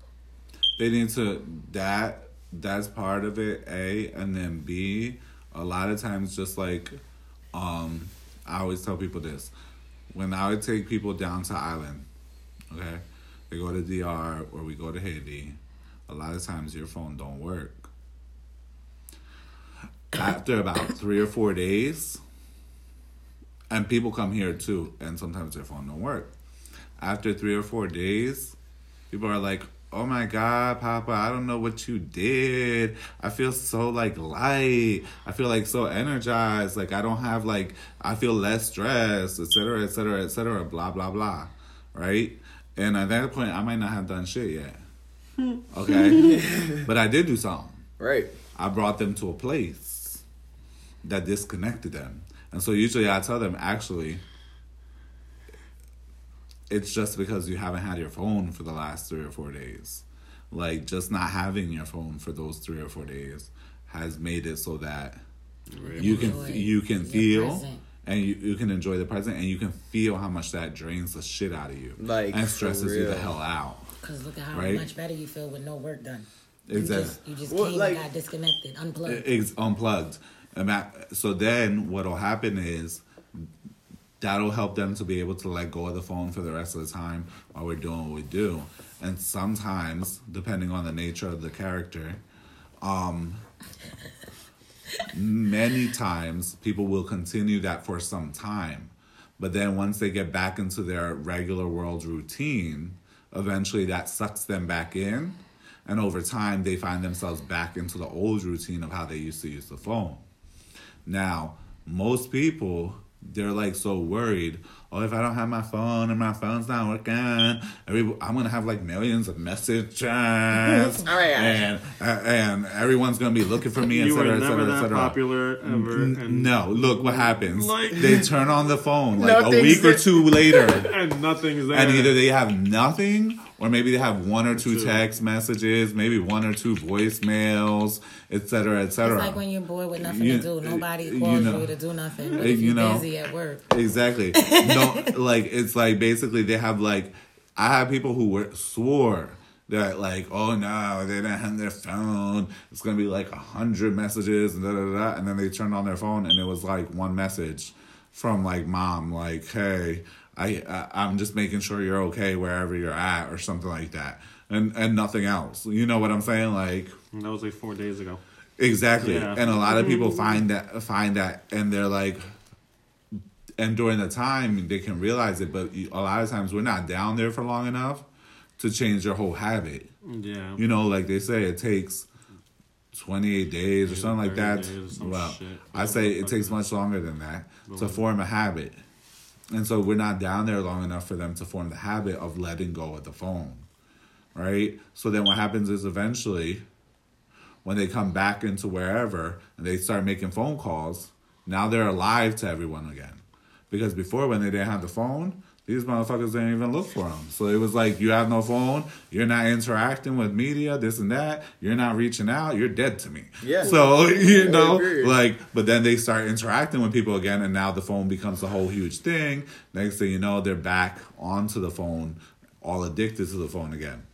they 0.78 0.90
need 0.90 1.08
to 1.10 1.44
that 1.72 2.28
that's 2.52 2.86
part 2.88 3.24
of 3.24 3.38
it 3.38 3.64
a 3.68 4.10
and 4.12 4.34
then 4.36 4.60
b 4.60 5.18
a 5.54 5.64
lot 5.64 5.88
of 5.90 6.00
times 6.00 6.34
just 6.36 6.56
like 6.58 6.90
um 7.54 8.08
i 8.46 8.60
always 8.60 8.82
tell 8.84 8.96
people 8.96 9.20
this 9.20 9.50
when 10.14 10.32
i 10.32 10.48
would 10.48 10.62
take 10.62 10.88
people 10.88 11.12
down 11.12 11.42
to 11.42 11.54
island 11.54 12.04
okay 12.72 12.98
they 13.50 13.58
go 13.58 13.72
to 13.72 13.82
dr 13.82 14.46
or 14.52 14.62
we 14.62 14.74
go 14.74 14.92
to 14.92 15.00
haiti 15.00 15.52
a 16.08 16.14
lot 16.14 16.34
of 16.34 16.42
times 16.44 16.74
your 16.74 16.86
phone 16.86 17.16
don't 17.16 17.40
work 17.40 17.85
after 20.18 20.60
about 20.60 20.92
three 20.92 21.18
or 21.18 21.26
four 21.26 21.52
days 21.54 22.18
and 23.70 23.88
people 23.88 24.12
come 24.12 24.32
here 24.32 24.52
too 24.52 24.94
and 25.00 25.18
sometimes 25.18 25.54
their 25.54 25.64
phone 25.64 25.86
don't 25.86 26.00
work. 26.00 26.32
After 27.00 27.34
three 27.34 27.54
or 27.54 27.62
four 27.62 27.86
days 27.86 28.56
people 29.10 29.28
are 29.28 29.38
like 29.38 29.62
oh 29.92 30.04
my 30.04 30.26
god 30.26 30.80
papa 30.80 31.12
i 31.12 31.28
don't 31.28 31.46
know 31.46 31.58
what 31.58 31.86
you 31.88 31.98
did. 31.98 32.96
I 33.20 33.30
feel 33.30 33.52
so 33.52 33.90
like 33.90 34.16
light. 34.16 35.02
I 35.26 35.32
feel 35.32 35.48
like 35.48 35.66
so 35.66 35.86
energized. 35.86 36.76
Like 36.76 36.92
i 36.92 37.02
don't 37.02 37.18
have 37.18 37.44
like 37.44 37.74
i 38.00 38.14
feel 38.14 38.32
less 38.32 38.66
stressed 38.68 39.40
etc 39.40 39.82
etc 39.82 40.22
etc 40.22 40.64
blah 40.64 40.90
blah 40.90 41.10
blah 41.10 41.48
right? 41.94 42.32
And 42.76 42.96
at 42.96 43.08
that 43.08 43.32
point 43.32 43.50
i 43.50 43.62
might 43.62 43.76
not 43.76 43.90
have 43.90 44.06
done 44.06 44.24
shit 44.24 44.50
yet. 44.50 44.76
Hmm. 45.36 45.58
Okay? 45.76 46.84
But 46.86 46.96
i 46.96 47.08
did 47.08 47.26
do 47.26 47.36
something. 47.36 47.72
Right. 47.98 48.26
I 48.58 48.68
brought 48.68 48.98
them 48.98 49.14
to 49.16 49.30
a 49.30 49.34
place 49.34 49.95
that 51.08 51.24
disconnected 51.24 51.92
them. 51.92 52.22
And 52.52 52.62
so 52.62 52.72
usually 52.72 53.10
I 53.10 53.20
tell 53.20 53.38
them, 53.38 53.56
actually, 53.58 54.18
it's 56.70 56.92
just 56.92 57.16
because 57.16 57.48
you 57.48 57.56
haven't 57.56 57.80
had 57.82 57.98
your 57.98 58.08
phone 58.10 58.52
for 58.52 58.62
the 58.62 58.72
last 58.72 59.08
three 59.08 59.24
or 59.24 59.30
four 59.30 59.52
days. 59.52 60.02
Like, 60.50 60.86
just 60.86 61.10
not 61.10 61.30
having 61.30 61.70
your 61.72 61.84
phone 61.86 62.18
for 62.18 62.32
those 62.32 62.58
three 62.58 62.80
or 62.80 62.88
four 62.88 63.04
days 63.04 63.50
has 63.86 64.18
made 64.18 64.46
it 64.46 64.56
so 64.58 64.76
that 64.78 65.16
you 66.00 66.16
can 66.16 66.30
Enjoy 66.30 66.46
you 66.52 66.80
can 66.80 67.04
feel 67.04 67.48
present. 67.50 67.80
and 68.06 68.20
you, 68.20 68.34
you 68.34 68.54
can 68.54 68.70
enjoy 68.70 68.96
the 68.98 69.04
present 69.04 69.36
and 69.36 69.44
you 69.44 69.58
can 69.58 69.72
feel 69.72 70.16
how 70.16 70.28
much 70.28 70.52
that 70.52 70.74
drains 70.74 71.14
the 71.14 71.22
shit 71.22 71.52
out 71.52 71.70
of 71.70 71.78
you 71.78 71.94
Like, 71.98 72.34
and 72.36 72.48
stresses 72.48 72.94
you 72.96 73.06
the 73.06 73.16
hell 73.16 73.38
out 73.38 73.78
Cause 74.02 74.24
look 74.24 74.38
at 74.38 74.44
how 74.44 74.58
Right. 74.58 74.76
much 74.76 74.94
better 74.96 75.14
you 75.14 75.26
feel 75.26 75.48
with 75.48 75.64
no 75.64 75.74
work 75.76 76.04
done. 76.04 76.24
exactly 76.68 77.02
You 77.02 77.04
just, 77.06 77.28
you 77.28 77.34
just 77.34 77.52
Well, 77.52 77.70
came 77.70 77.78
like- 77.78 77.94
and 77.96 78.04
got 78.04 78.12
disconnected, 78.12 78.76
unplugged. 78.76 79.22
it's 79.26 79.52
unplugged. 79.58 80.18
So 81.12 81.34
then 81.34 81.90
what'll 81.90 82.16
happen 82.16 82.58
is 82.58 83.02
that'll 84.20 84.50
help 84.50 84.74
them 84.74 84.94
to 84.94 85.04
be 85.04 85.20
able 85.20 85.34
to 85.36 85.48
let 85.48 85.70
go 85.70 85.86
of 85.86 85.94
the 85.94 86.02
phone 86.02 86.32
for 86.32 86.40
the 86.40 86.50
rest 86.50 86.74
of 86.74 86.86
the 86.86 86.92
time 86.92 87.26
while 87.52 87.66
we're 87.66 87.76
doing 87.76 88.08
what 88.08 88.14
we 88.14 88.22
do. 88.22 88.62
And 89.02 89.18
sometimes, 89.18 90.20
depending 90.30 90.70
on 90.70 90.84
the 90.84 90.92
nature 90.92 91.28
of 91.28 91.42
the 91.42 91.50
character, 91.50 92.14
um, 92.80 93.34
many 95.14 95.88
times 95.88 96.54
people 96.56 96.86
will 96.86 97.04
continue 97.04 97.60
that 97.60 97.84
for 97.84 98.00
some 98.00 98.32
time. 98.32 98.90
But 99.38 99.52
then 99.52 99.76
once 99.76 99.98
they 99.98 100.10
get 100.10 100.32
back 100.32 100.58
into 100.58 100.82
their 100.82 101.14
regular 101.14 101.68
world 101.68 102.04
routine, 102.04 102.96
eventually 103.34 103.84
that 103.86 104.08
sucks 104.08 104.44
them 104.44 104.66
back 104.66 104.96
in. 104.96 105.34
And 105.86 106.00
over 106.00 106.20
time, 106.22 106.64
they 106.64 106.76
find 106.76 107.04
themselves 107.04 107.40
back 107.40 107.76
into 107.76 107.98
the 107.98 108.08
old 108.08 108.42
routine 108.42 108.82
of 108.82 108.90
how 108.90 109.04
they 109.04 109.16
used 109.16 109.42
to 109.42 109.48
use 109.48 109.68
the 109.68 109.76
phone. 109.76 110.16
Now, 111.06 111.56
most 111.86 112.30
people, 112.32 112.94
they're 113.22 113.52
like 113.52 113.74
so 113.74 113.98
worried. 113.98 114.60
Oh, 114.92 115.02
if 115.02 115.12
I 115.12 115.20
don't 115.20 115.34
have 115.34 115.48
my 115.48 115.62
phone 115.62 116.10
and 116.10 116.18
my 116.18 116.32
phone's 116.32 116.68
not 116.68 116.88
working, 116.88 117.60
every, 117.86 118.00
I'm 118.20 118.34
gonna 118.36 118.48
have 118.48 118.64
like 118.64 118.82
millions 118.82 119.28
of 119.28 119.36
messages, 119.38 120.02
Oh 120.08 121.04
my 121.04 121.22
and 121.22 121.80
uh, 122.00 122.04
and 122.04 122.66
everyone's 122.66 123.18
gonna 123.18 123.34
be 123.34 123.44
looking 123.44 123.72
for 123.72 123.82
me, 123.82 123.96
you 124.04 124.16
etc., 124.16 124.32
were 124.34 124.38
never 124.38 124.52
etc., 124.62 124.66
that 124.66 124.72
etc. 124.84 124.96
popular 124.98 125.58
ever. 125.58 126.02
And, 126.02 126.42
No, 126.42 126.68
look 126.70 127.02
what 127.02 127.14
happens. 127.14 127.66
Like- 127.66 127.90
they 127.92 128.20
turn 128.22 128.48
on 128.48 128.68
the 128.68 128.76
phone 128.78 129.18
like 129.20 129.36
a 129.38 129.42
Nothing's 129.42 129.62
week 129.62 129.84
or 129.84 129.98
two 129.98 130.24
later, 130.24 130.66
and 130.66 131.20
nothing's 131.20 131.66
there. 131.68 131.78
and 131.78 131.90
either 131.90 132.14
they 132.14 132.26
have 132.26 132.56
nothing, 132.58 133.38
or 133.58 133.68
maybe 133.70 133.90
they 133.90 133.98
have 133.98 134.26
one 134.26 134.46
or 134.46 134.54
two 134.54 134.74
True. 134.76 134.84
text 134.84 135.22
messages, 135.22 135.94
maybe 135.94 136.18
one 136.18 136.44
or 136.44 136.52
two 136.54 136.74
voicemails, 136.76 138.00
etc., 138.30 138.82
etc. 138.82 139.16
It's 139.16 139.26
like 139.26 139.36
when 139.36 139.48
you're 139.50 139.60
bored 139.62 139.90
with 139.90 140.02
nothing 140.02 140.22
You- 140.24 140.36
to 140.38 140.42
do. 140.42 140.60
Nobody 140.60 141.04
you 141.04 141.18
calls 141.20 141.38
you, 141.38 141.50
know. 141.52 141.66
to 141.66 141.76
do 141.76 141.92
nothing. 141.92 142.30
But 142.30 142.40
Uh, 142.40 142.44
you 142.44 142.56
you're 142.56 142.74
know. 142.74 142.92
busy 142.94 143.18
at 143.18 143.32
work, 143.32 143.62
Exactly. 143.74 144.32
no, 144.66 145.02
like 145.16 145.48
it's 145.52 145.74
like 145.76 145.98
basically 145.98 146.42
they 146.42 146.58
have 146.58 146.80
like 146.80 147.12
I 147.56 147.68
have 147.68 147.88
people 147.88 148.12
who 148.14 148.28
were 148.28 148.50
swore 148.54 149.30
that 149.68 149.98
like, 149.98 150.26
oh 150.30 150.54
no, 150.54 151.06
they 151.06 151.14
didn't 151.16 151.38
have 151.38 151.58
their 151.58 151.70
phone. 151.70 152.48
It's 152.70 152.82
gonna 152.82 152.96
be 152.96 153.06
like 153.06 153.32
a 153.32 153.36
hundred 153.36 153.96
messages 153.96 154.54
and 154.54 154.62
da 154.62 154.72
da 154.72 154.92
da. 155.12 155.18
And 155.18 155.26
then 155.26 155.36
they 155.38 155.48
turned 155.48 155.74
on 155.74 155.84
their 155.86 155.96
phone 155.96 156.26
and 156.26 156.38
it 156.38 156.44
was 156.44 156.62
like 156.62 156.92
one 156.94 157.14
message 157.14 157.72
from 158.12 158.44
like 158.44 158.66
mom, 158.66 159.12
like, 159.12 159.46
hey, 159.50 160.02
I, 160.36 160.62
I 160.68 160.88
I'm 161.04 161.18
just 161.18 161.34
making 161.34 161.60
sure 161.60 161.82
you're 161.82 162.02
okay 162.04 162.36
wherever 162.36 162.76
you're 162.76 162.92
at 162.92 163.32
or 163.32 163.38
something 163.38 163.68
like 163.68 163.92
that, 163.92 164.20
and 164.50 164.72
and 164.76 164.94
nothing 164.94 165.24
else. 165.24 165.66
You 165.66 165.86
know 165.86 165.98
what 165.98 166.10
I'm 166.10 166.20
saying? 166.20 166.54
Like 166.54 166.88
And 167.12 167.22
that 167.22 167.30
was 167.30 167.42
like 167.42 167.54
four 167.54 167.74
days 167.74 168.00
ago. 168.00 168.18
exactly. 168.58 169.14
Yeah. 169.14 169.34
And 169.36 169.50
a 169.50 169.56
lot 169.56 169.78
of 169.78 169.86
people 169.86 170.08
mm-hmm. 170.08 170.16
find 170.16 170.50
that 170.50 170.82
find 170.82 171.16
that 171.16 171.44
and 171.50 171.72
they're 171.72 171.88
like. 171.88 172.18
And 173.58 173.74
during 173.74 173.98
the 173.98 174.08
time, 174.08 174.68
they 174.68 174.80
can 174.80 175.00
realize 175.00 175.40
it, 175.40 175.50
but 175.50 175.70
a 175.74 175.88
lot 175.88 176.22
of 176.22 176.28
times 176.28 176.52
we're 176.52 176.60
not 176.60 176.86
down 176.86 177.16
there 177.16 177.30
for 177.30 177.42
long 177.42 177.66
enough 177.66 178.04
to 178.58 178.70
change 178.70 179.02
your 179.02 179.14
whole 179.14 179.32
habit. 179.32 179.88
Yeah. 180.06 180.54
You 180.56 180.68
know, 180.68 180.82
like 180.86 181.06
they 181.06 181.18
say, 181.20 181.44
it 181.44 181.56
takes 181.56 182.06
28 182.98 183.50
days 183.50 183.92
or 183.92 183.96
something 183.96 184.26
like 184.26 184.36
that. 184.36 184.64
some 184.64 185.10
Well, 185.10 185.30
shit. 185.30 185.48
I 185.74 185.86
say 185.86 186.12
it 186.12 186.28
takes 186.28 186.50
much 186.50 186.72
longer 186.72 187.00
than 187.00 187.18
that 187.20 187.48
to 187.78 187.88
form 187.88 188.20
a 188.20 188.26
habit. 188.26 188.72
And 189.52 189.66
so 189.66 189.80
we're 189.80 189.94
not 189.94 190.18
down 190.18 190.46
there 190.46 190.60
long 190.60 190.82
enough 190.82 191.06
for 191.06 191.14
them 191.14 191.34
to 191.36 191.44
form 191.44 191.70
the 191.70 191.76
habit 191.76 192.16
of 192.16 192.38
letting 192.38 192.72
go 192.72 192.94
of 192.94 193.04
the 193.04 193.12
phone. 193.12 193.54
Right? 194.34 194.78
So 194.94 195.08
then 195.10 195.24
what 195.24 195.36
happens 195.36 195.70
is 195.70 195.84
eventually, 195.84 196.62
when 197.62 197.76
they 197.76 197.86
come 197.86 198.12
back 198.12 198.44
into 198.44 198.68
wherever 198.68 199.38
and 199.56 199.66
they 199.66 199.76
start 199.76 200.04
making 200.04 200.32
phone 200.32 200.58
calls, 200.58 201.12
now 201.46 201.68
they're 201.68 201.86
alive 201.86 202.36
to 202.36 202.48
everyone 202.48 202.90
again. 202.90 203.22
Because 203.70 203.94
before, 203.94 204.28
when 204.28 204.40
they 204.40 204.50
didn't 204.50 204.70
have 204.70 204.82
the 204.82 204.88
phone, 204.88 205.42
these 205.66 205.84
motherfuckers 205.84 206.32
didn't 206.32 206.54
even 206.54 206.72
look 206.72 206.86
for 206.86 207.08
them. 207.08 207.26
So 207.30 207.46
it 207.46 207.56
was 207.56 207.74
like, 207.74 207.98
you 207.98 208.10
have 208.10 208.28
no 208.28 208.40
phone, 208.40 208.84
you're 209.10 209.26
not 209.26 209.46
interacting 209.46 210.16
with 210.16 210.32
media, 210.32 210.78
this 210.78 211.00
and 211.00 211.10
that, 211.10 211.42
you're 211.60 211.74
not 211.74 211.96
reaching 211.96 212.28
out, 212.28 212.56
you're 212.56 212.68
dead 212.68 213.00
to 213.00 213.10
me. 213.10 213.24
Yeah. 213.42 213.64
So, 213.64 214.06
you 214.06 214.48
know, 214.48 214.76
like, 214.76 215.34
but 215.52 215.66
then 215.66 215.82
they 215.82 215.96
start 215.96 216.28
interacting 216.28 216.82
with 216.82 216.92
people 216.92 217.16
again, 217.16 217.42
and 217.42 217.52
now 217.52 217.72
the 217.72 217.82
phone 217.82 218.06
becomes 218.06 218.44
a 218.44 218.46
whole 218.46 218.68
huge 218.68 218.98
thing. 218.98 219.42
Next 219.74 219.98
thing 219.98 220.12
you 220.12 220.20
know, 220.20 220.40
they're 220.40 220.54
back 220.54 221.00
onto 221.18 221.60
the 221.60 221.70
phone, 221.70 222.20
all 222.62 222.84
addicted 222.84 223.26
to 223.28 223.36
the 223.36 223.48
phone 223.48 223.72
again. 223.72 224.04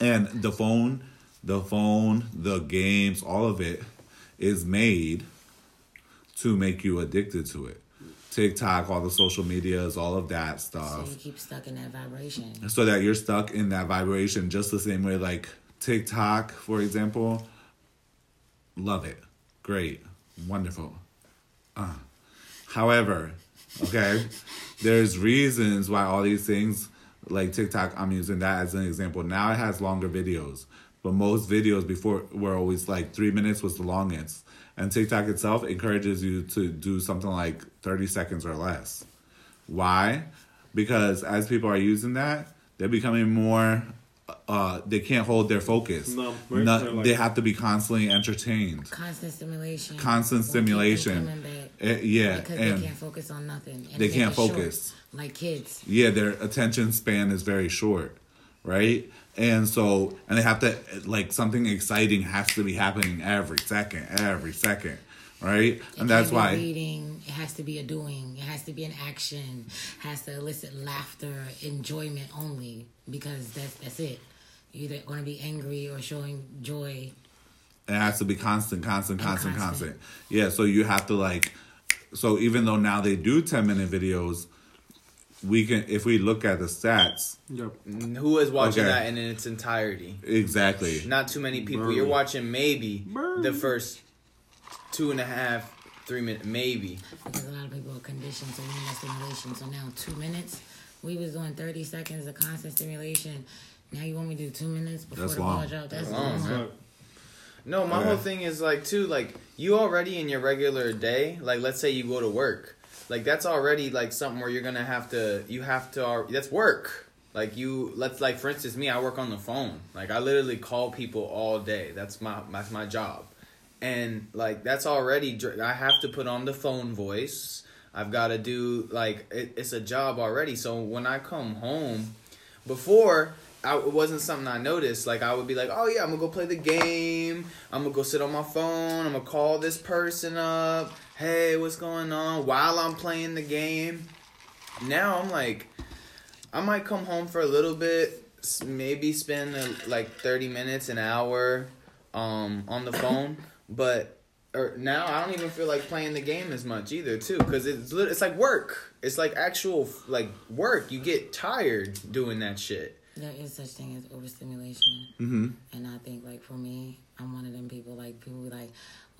And 0.00 0.28
the 0.28 0.50
phone, 0.50 1.04
the 1.42 1.60
phone, 1.60 2.24
the 2.32 2.60
games, 2.60 3.22
all 3.22 3.46
of 3.46 3.60
it 3.60 3.82
is 4.38 4.64
made 4.64 5.24
to 6.36 6.56
make 6.56 6.84
you 6.84 7.00
addicted 7.00 7.44
to 7.46 7.66
it. 7.66 7.80
TikTok, 8.34 8.90
all 8.90 9.00
the 9.00 9.10
social 9.10 9.44
medias, 9.44 9.96
all 9.96 10.16
of 10.16 10.28
that 10.28 10.60
stuff. 10.60 11.06
So 11.06 11.10
you 11.12 11.16
keep 11.16 11.38
stuck 11.38 11.68
in 11.68 11.76
that 11.76 11.90
vibration. 11.90 12.68
So 12.68 12.84
that 12.84 13.02
you're 13.02 13.14
stuck 13.14 13.52
in 13.52 13.68
that 13.68 13.86
vibration 13.86 14.50
just 14.50 14.72
the 14.72 14.80
same 14.80 15.04
way 15.04 15.16
like 15.16 15.48
TikTok, 15.78 16.50
for 16.50 16.80
example. 16.80 17.46
Love 18.76 19.04
it. 19.04 19.18
Great. 19.62 20.02
Wonderful. 20.48 20.94
Uh. 21.76 21.94
However, 22.66 23.32
okay, 23.84 24.26
there's 24.82 25.16
reasons 25.16 25.88
why 25.88 26.02
all 26.02 26.22
these 26.22 26.44
things 26.44 26.88
like 27.28 27.52
TikTok, 27.52 27.94
I'm 27.96 28.10
using 28.10 28.40
that 28.40 28.64
as 28.64 28.74
an 28.74 28.84
example. 28.84 29.22
Now 29.22 29.52
it 29.52 29.56
has 29.56 29.80
longer 29.80 30.08
videos. 30.08 30.66
But 31.04 31.12
most 31.12 31.48
videos 31.48 31.86
before 31.86 32.24
were 32.32 32.56
always 32.56 32.88
like 32.88 33.14
three 33.14 33.30
minutes 33.30 33.62
was 33.62 33.76
the 33.76 33.84
longest. 33.84 34.43
And 34.76 34.90
TikTok 34.90 35.26
itself 35.28 35.64
encourages 35.64 36.22
you 36.24 36.42
to 36.42 36.68
do 36.68 36.98
something 37.00 37.30
like 37.30 37.62
30 37.82 38.06
seconds 38.06 38.44
or 38.44 38.56
less. 38.56 39.04
Why? 39.66 40.24
Because 40.74 41.22
as 41.22 41.46
people 41.48 41.70
are 41.70 41.76
using 41.76 42.14
that, 42.14 42.48
they're 42.78 42.88
becoming 42.88 43.30
more. 43.32 43.84
Uh, 44.48 44.80
they 44.86 45.00
can't 45.00 45.26
hold 45.26 45.48
their 45.48 45.60
focus. 45.60 46.08
No, 46.08 46.34
right? 46.50 46.64
Not- 46.64 46.82
They're 46.82 46.92
like- 46.92 47.04
they 47.04 47.12
have 47.14 47.34
to 47.34 47.42
be 47.42 47.52
constantly 47.54 48.10
entertained. 48.10 48.90
Constant 48.90 49.32
stimulation. 49.32 49.96
Constant 49.96 50.40
will 50.40 50.46
keep 50.46 50.52
them 50.54 50.64
stimulation. 50.66 51.26
back. 51.42 51.70
Eh, 51.80 52.00
yeah, 52.02 52.40
Because 52.40 52.58
and 52.58 52.78
they 52.78 52.86
can't 52.86 52.96
focus 52.98 53.30
on 53.30 53.46
nothing. 53.46 53.86
And 53.92 54.00
they 54.00 54.08
can't 54.08 54.34
short, 54.34 54.50
focus. 54.52 54.94
like 55.12 55.34
kids. 55.34 55.82
yeah, 55.86 56.10
their 56.10 56.30
attention 56.30 56.92
span 56.92 57.30
is 57.30 57.42
very 57.42 57.68
short, 57.68 58.16
right? 58.64 59.10
And 59.36 59.68
so, 59.68 60.16
and 60.28 60.38
they 60.38 60.42
have 60.42 60.60
to 60.60 60.76
like 61.06 61.32
something 61.32 61.66
exciting 61.66 62.22
has 62.22 62.46
to 62.54 62.62
be 62.62 62.74
happening 62.74 63.20
every 63.22 63.58
second, 63.58 64.06
every 64.20 64.52
second, 64.52 64.98
right? 65.40 65.74
It 65.74 65.82
And 65.98 66.08
that's 66.08 66.30
why 66.30 66.54
reading. 66.54 67.20
It 67.26 67.32
has 67.32 67.52
to 67.54 67.62
be 67.64 67.78
a 67.78 67.82
doing. 67.82 68.36
It 68.36 68.44
has 68.44 68.62
to 68.64 68.72
be 68.72 68.84
an 68.84 68.92
action. 69.06 69.66
Has 70.00 70.22
to 70.22 70.34
elicit 70.34 70.74
laughter, 70.76 71.34
enjoyment 71.62 72.28
only 72.38 72.86
because 73.10 73.50
that's 73.52 73.74
that's 73.76 73.98
it. 73.98 74.20
You're 74.72 74.92
either 74.92 75.04
going 75.06 75.18
to 75.20 75.24
be 75.24 75.40
angry 75.40 75.88
or 75.88 76.00
showing 76.00 76.44
joy. 76.62 77.10
it 77.88 77.92
has 77.92 78.18
to 78.18 78.24
be 78.24 78.34
constant, 78.36 78.82
constant, 78.84 79.20
constant, 79.20 79.56
constant. 79.56 79.92
constant. 79.92 80.00
Yeah, 80.30 80.48
so 80.48 80.62
you 80.64 80.84
have 80.84 81.06
to 81.06 81.14
like, 81.14 81.52
so 82.12 82.38
even 82.38 82.64
though 82.64 82.76
now 82.76 83.00
they 83.00 83.16
do 83.16 83.42
ten 83.42 83.66
minute 83.66 83.90
videos, 83.90 84.46
we 85.46 85.66
can 85.66 85.84
if 85.88 86.04
we 86.04 86.18
look 86.18 86.44
at 86.44 86.58
the 86.58 86.64
stats 86.66 87.36
Yep. 87.50 87.72
Mm, 87.88 88.16
who 88.16 88.38
is 88.38 88.50
watching 88.50 88.84
Okay. 88.84 88.88
that 88.92 89.06
in 89.06 89.18
its 89.18 89.46
entirety? 89.46 90.18
exactly. 90.24 91.02
Not 91.06 91.28
too 91.28 91.40
many 91.40 91.62
people. 91.62 91.86
Burn. 91.86 91.94
You're 91.96 92.06
watching 92.06 92.50
maybe 92.50 93.04
Burn. 93.06 93.42
the 93.42 93.52
first 93.52 94.00
two 94.92 95.10
and 95.10 95.20
a 95.20 95.24
half, 95.24 95.70
three 96.06 96.20
minutes, 96.20 96.44
maybe. 96.46 96.98
because 97.26 97.44
a 97.46 97.50
lot 97.50 97.64
of 97.66 97.72
people 97.72 97.96
are 97.96 98.00
conditioned 98.00 98.54
to 98.54 98.62
need 98.62 98.70
that 98.88 98.96
stimulation. 98.96 99.54
So 99.54 99.66
now 99.66 99.88
two 99.96 100.14
minutes, 100.16 100.60
we 101.02 101.16
was 101.16 101.32
doing 101.32 101.54
thirty 101.54 101.84
seconds 101.84 102.26
of 102.26 102.34
constant 102.34 102.72
stimulation. 102.74 103.44
Now 103.92 104.02
you 104.02 104.14
want 104.16 104.28
me 104.28 104.36
to 104.36 104.44
do 104.44 104.50
two 104.50 104.68
minutes 104.68 105.04
before 105.04 105.24
That's 105.24 105.34
the 105.34 105.40
ball 105.40 105.56
long. 105.56 105.66
drop? 105.68 105.88
That's 105.90 106.10
long, 106.10 106.40
long. 106.40 106.48
man. 106.48 106.68
No, 107.66 107.86
my 107.86 107.98
Okay. 107.98 108.06
whole 108.08 108.16
thing 108.18 108.42
is 108.42 108.60
like 108.60 108.84
too 108.84 109.06
like 109.06 109.34
you 109.56 109.78
already 109.78 110.18
in 110.18 110.28
your 110.28 110.40
regular 110.40 110.92
day. 110.92 111.38
Like 111.40 111.60
let's 111.60 111.80
say 111.80 111.90
you 111.90 112.04
go 112.04 112.20
to 112.20 112.28
work, 112.28 112.76
like 113.08 113.24
that's 113.24 113.46
already 113.46 113.90
like 113.90 114.12
something 114.12 114.40
where 114.40 114.50
you're 114.50 114.62
gonna 114.62 114.84
have 114.84 115.10
to 115.10 115.44
you 115.48 115.62
have 115.62 115.90
to 115.92 116.26
that's 116.30 116.50
work. 116.50 117.08
Like 117.32 117.56
you 117.56 117.92
let's 117.96 118.20
like 118.20 118.38
for 118.38 118.48
instance 118.48 118.76
me 118.76 118.88
I 118.88 119.00
work 119.00 119.18
on 119.18 119.30
the 119.30 119.38
phone. 119.38 119.80
Like 119.94 120.10
I 120.10 120.18
literally 120.18 120.56
call 120.56 120.90
people 120.90 121.22
all 121.22 121.58
day. 121.58 121.92
That's 121.94 122.20
my 122.20 122.40
that's 122.50 122.70
my 122.70 122.86
job, 122.86 123.24
and 123.80 124.28
like 124.32 124.62
that's 124.62 124.86
already 124.86 125.38
I 125.60 125.72
have 125.72 126.00
to 126.02 126.08
put 126.08 126.26
on 126.26 126.44
the 126.44 126.54
phone 126.54 126.94
voice. 126.94 127.62
I've 127.94 128.10
got 128.10 128.28
to 128.28 128.38
do 128.38 128.88
like 128.90 129.26
it, 129.30 129.54
it's 129.56 129.72
a 129.72 129.80
job 129.80 130.18
already. 130.18 130.56
So 130.56 130.80
when 130.80 131.06
I 131.06 131.18
come 131.18 131.56
home, 131.56 132.14
before 132.66 133.34
I, 133.62 133.78
it 133.78 133.92
wasn't 133.92 134.20
something 134.20 134.48
I 134.48 134.58
noticed. 134.58 135.06
Like 135.06 135.22
I 135.22 135.34
would 135.34 135.46
be 135.46 135.54
like, 135.54 135.70
oh 135.72 135.86
yeah, 135.86 136.02
I'm 136.02 136.10
gonna 136.10 136.20
go 136.20 136.28
play 136.28 136.46
the 136.46 136.56
game. 136.56 137.46
I'm 137.72 137.82
gonna 137.82 137.94
go 137.94 138.02
sit 138.02 138.20
on 138.20 138.32
my 138.32 138.42
phone. 138.42 139.06
I'm 139.06 139.12
gonna 139.12 139.24
call 139.24 139.58
this 139.58 139.78
person 139.78 140.36
up. 140.36 140.92
Hey, 141.16 141.56
what's 141.56 141.76
going 141.76 142.12
on? 142.12 142.44
While 142.44 142.78
I'm 142.78 142.94
playing 142.94 143.36
the 143.36 143.42
game. 143.42 144.08
Now 144.82 145.20
I'm 145.20 145.30
like, 145.30 145.68
I 146.52 146.60
might 146.60 146.84
come 146.84 147.06
home 147.06 147.28
for 147.28 147.40
a 147.40 147.46
little 147.46 147.76
bit, 147.76 148.28
maybe 148.66 149.12
spend 149.12 149.54
uh 149.54 149.68
like 149.86 150.10
30 150.10 150.48
minutes, 150.48 150.88
an 150.88 150.98
hour, 150.98 151.68
um, 152.12 152.64
on 152.66 152.84
the 152.84 152.92
phone. 152.92 153.36
but 153.68 154.20
or 154.54 154.74
now 154.76 155.06
I 155.06 155.24
don't 155.24 155.34
even 155.34 155.50
feel 155.50 155.66
like 155.68 155.82
playing 155.82 156.14
the 156.14 156.20
game 156.20 156.52
as 156.52 156.64
much 156.64 156.90
either 156.90 157.16
too, 157.18 157.38
because 157.38 157.66
it's 157.66 157.92
it's 157.92 158.20
like 158.20 158.36
work. 158.36 158.94
It's 159.00 159.16
like 159.16 159.36
actual 159.36 159.88
like 160.08 160.30
work. 160.50 160.90
You 160.90 160.98
get 160.98 161.32
tired 161.32 161.96
doing 162.10 162.40
that 162.40 162.58
shit. 162.58 163.00
There 163.16 163.30
is 163.38 163.54
such 163.54 163.68
thing 163.68 163.96
as 163.96 164.12
overstimulation. 164.12 165.06
hmm 165.18 165.48
And 165.72 165.86
I 165.86 165.98
think, 165.98 166.24
like, 166.24 166.42
for 166.42 166.54
me, 166.54 166.98
one 167.44 167.52
of 167.52 167.58
them 167.58 167.68
people, 167.68 167.92
like, 167.94 168.18
people 168.20 168.40
be 168.40 168.48
like, 168.48 168.70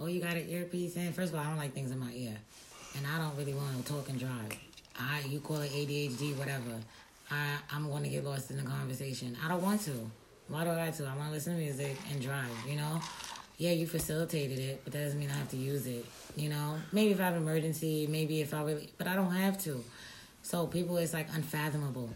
oh, 0.01 0.07
you 0.07 0.19
got 0.19 0.35
an 0.35 0.49
earpiece 0.49 0.97
in? 0.97 1.13
First 1.13 1.33
of 1.33 1.39
all, 1.39 1.45
I 1.45 1.49
don't 1.49 1.59
like 1.59 1.75
things 1.75 1.91
in 1.91 1.99
my 1.99 2.11
ear. 2.13 2.35
And 2.97 3.07
I 3.07 3.19
don't 3.19 3.37
really 3.37 3.53
want 3.53 3.85
to 3.85 3.93
talk 3.93 4.09
and 4.09 4.19
drive. 4.19 4.59
I, 4.99 5.21
you 5.29 5.41
call 5.41 5.59
it 5.59 5.71
ADHD, 5.71 6.35
whatever. 6.37 6.81
I, 7.31 7.57
I'm 7.71 7.91
going 7.91 8.03
to 8.05 8.09
get 8.09 8.25
lost 8.25 8.51
in 8.51 8.57
the 8.57 8.63
conversation. 8.63 9.37
I 9.45 9.49
don't 9.49 9.63
want 9.63 9.83
to. 9.83 10.11
Why 10.49 10.65
do 10.65 10.71
I 10.71 10.87
have 10.87 10.97
to? 10.99 11.05
I 11.05 11.15
want 11.17 11.29
to 11.29 11.33
listen 11.33 11.55
to 11.55 11.61
music 11.61 11.99
and 12.11 12.23
drive, 12.23 12.49
you 12.67 12.77
know? 12.77 13.01
Yeah, 13.59 13.73
you 13.73 13.87
facilitated 13.87 14.59
it, 14.59 14.81
but 14.85 14.95
that 14.95 15.05
doesn't 15.05 15.21
mean 15.21 15.31
I 15.31 15.35
have 15.35 15.51
to 15.51 15.57
use 15.59 15.87
it, 15.87 16.07
you 16.35 16.49
know? 16.49 16.79
Maybe 16.93 17.13
if 17.13 17.21
I 17.21 17.25
have 17.25 17.35
an 17.35 17.43
emergency, 17.43 18.07
maybe 18.09 18.41
if 18.41 18.55
I 18.55 18.63
really, 18.63 18.91
but 18.97 19.07
I 19.07 19.17
don't 19.17 19.33
have 19.33 19.63
to. 19.65 19.85
So 20.43 20.67
people, 20.67 20.97
it's 20.97 21.13
like 21.13 21.29
unfathomable. 21.35 22.09